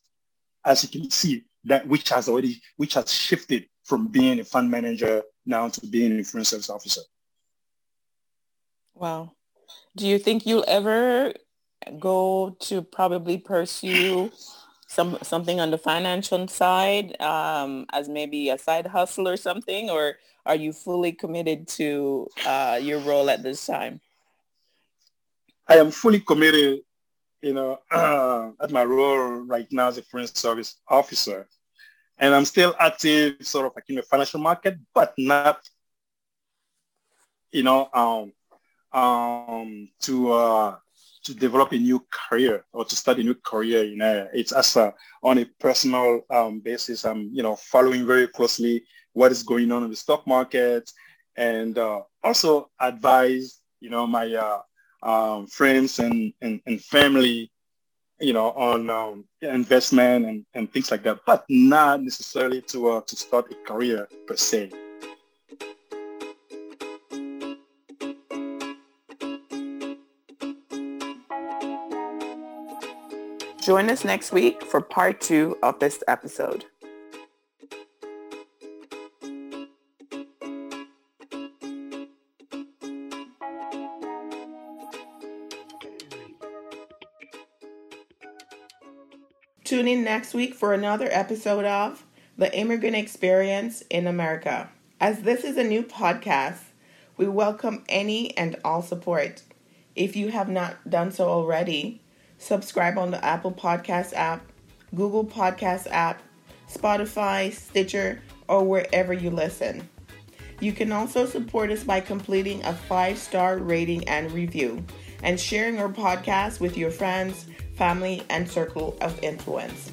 as 0.65 0.83
you 0.83 1.01
can 1.01 1.09
see, 1.09 1.43
that 1.65 1.87
which 1.87 2.09
has 2.09 2.29
already, 2.29 2.61
which 2.77 2.93
has 2.93 3.11
shifted 3.11 3.65
from 3.83 4.07
being 4.07 4.39
a 4.39 4.43
fund 4.43 4.71
manager 4.71 5.21
now 5.45 5.67
to 5.67 5.85
being 5.87 6.11
an 6.11 6.23
foreign 6.23 6.45
service 6.45 6.69
officer. 6.69 7.01
Wow. 8.95 9.33
Do 9.95 10.07
you 10.07 10.19
think 10.19 10.45
you'll 10.45 10.65
ever 10.67 11.33
go 11.99 12.55
to 12.61 12.81
probably 12.81 13.37
pursue 13.37 14.31
some 14.93 15.17
something 15.23 15.59
on 15.59 15.71
the 15.71 15.77
financial 15.77 16.47
side 16.47 17.19
um, 17.21 17.85
as 17.91 18.07
maybe 18.07 18.49
a 18.49 18.57
side 18.57 18.87
hustle 18.87 19.27
or 19.27 19.37
something, 19.37 19.89
or 19.89 20.15
are 20.45 20.55
you 20.55 20.71
fully 20.73 21.11
committed 21.11 21.67
to 21.79 22.27
uh, 22.45 22.79
your 22.81 22.99
role 22.99 23.29
at 23.29 23.41
this 23.43 23.65
time? 23.65 23.99
I 25.67 25.77
am 25.77 25.91
fully 25.91 26.19
committed 26.19 26.81
you 27.43 27.53
know, 27.53 27.79
uh, 27.91 28.51
at 28.61 28.71
my 28.71 28.83
role 28.83 29.43
right 29.45 29.67
now 29.71 29.89
as 29.89 29.97
a 29.99 30.01
foreign 30.01 30.27
service 30.27 30.77
officer. 30.87 31.47
And 32.17 32.33
I'm 32.33 32.45
still 32.45 32.73
active 32.79 33.35
sort 33.41 33.67
of 33.67 33.73
like 33.75 33.85
in 33.89 33.95
the 33.95 34.01
financial 34.01 34.39
market, 34.39 34.77
but 34.93 35.13
not, 35.17 35.59
you 37.51 37.63
know, 37.63 37.89
um, 37.93 38.33
um, 38.99 39.89
to, 40.01 40.31
uh, 40.31 40.75
to 41.23 41.33
develop 41.33 41.71
a 41.71 41.77
new 41.77 42.05
career 42.11 42.65
or 42.73 42.85
to 42.85 42.95
start 42.95 43.19
a 43.19 43.23
new 43.23 43.35
career. 43.35 43.83
You 43.83 43.97
know, 43.97 44.27
it's 44.33 44.51
as 44.51 44.75
a, 44.75 44.93
on 45.21 45.37
a 45.37 45.45
personal 45.59 46.21
um, 46.29 46.59
basis. 46.59 47.05
I'm, 47.05 47.29
you 47.33 47.43
know, 47.43 47.55
following 47.55 48.05
very 48.05 48.27
closely 48.27 48.83
what 49.13 49.31
is 49.31 49.43
going 49.43 49.71
on 49.71 49.83
in 49.83 49.89
the 49.89 49.95
stock 49.95 50.25
market 50.27 50.89
and 51.35 51.77
uh, 51.77 52.01
also 52.23 52.69
advise, 52.79 53.59
you 53.79 53.89
know, 53.89 54.05
my 54.05 54.33
uh, 54.33 54.61
um, 55.03 55.47
friends 55.47 55.99
and, 55.99 56.33
and, 56.41 56.61
and 56.65 56.81
family, 56.83 57.51
you 58.19 58.33
know, 58.33 58.51
on 58.51 58.89
um, 58.89 59.25
investment 59.41 60.25
and, 60.25 60.45
and 60.53 60.71
things 60.71 60.91
like 60.91 61.03
that, 61.03 61.19
but 61.25 61.45
not 61.49 62.01
necessarily 62.01 62.61
to, 62.61 62.89
uh, 62.89 63.01
to 63.01 63.15
start 63.15 63.51
a 63.51 63.55
career 63.67 64.07
per 64.27 64.35
se. 64.35 64.71
Join 73.63 73.89
us 73.89 74.03
next 74.03 74.33
week 74.33 74.61
for 74.61 74.81
part 74.81 75.21
two 75.21 75.57
of 75.63 75.79
this 75.79 76.03
episode. 76.05 76.65
Tune 89.63 89.87
in 89.87 90.03
next 90.03 90.33
week 90.33 90.53
for 90.53 90.73
another 90.73 91.07
episode 91.09 91.63
of 91.63 92.03
The 92.37 92.53
Immigrant 92.53 92.97
Experience 92.97 93.81
in 93.89 94.07
America. 94.07 94.69
As 94.99 95.21
this 95.21 95.45
is 95.45 95.55
a 95.55 95.63
new 95.63 95.83
podcast, 95.83 96.59
we 97.15 97.29
welcome 97.29 97.85
any 97.87 98.37
and 98.37 98.57
all 98.65 98.81
support. 98.81 99.43
If 99.95 100.17
you 100.17 100.31
have 100.31 100.49
not 100.49 100.89
done 100.89 101.13
so 101.13 101.29
already, 101.29 102.02
subscribe 102.43 102.97
on 102.97 103.11
the 103.11 103.23
Apple 103.23 103.51
Podcast 103.51 104.13
app, 104.13 104.45
Google 104.95 105.25
Podcast 105.25 105.87
app, 105.89 106.21
Spotify, 106.69 107.51
Stitcher, 107.53 108.21
or 108.47 108.63
wherever 108.63 109.13
you 109.13 109.29
listen. 109.29 109.87
You 110.59 110.73
can 110.73 110.91
also 110.91 111.25
support 111.25 111.71
us 111.71 111.83
by 111.83 111.99
completing 111.99 112.63
a 112.63 112.73
five 112.73 113.17
star 113.17 113.57
rating 113.57 114.07
and 114.07 114.31
review 114.31 114.83
and 115.23 115.39
sharing 115.39 115.79
our 115.79 115.89
podcast 115.89 116.59
with 116.59 116.77
your 116.77 116.91
friends 116.91 117.45
family, 117.75 118.23
and 118.29 118.49
circle 118.49 118.97
of 119.01 119.21
influence. 119.23 119.91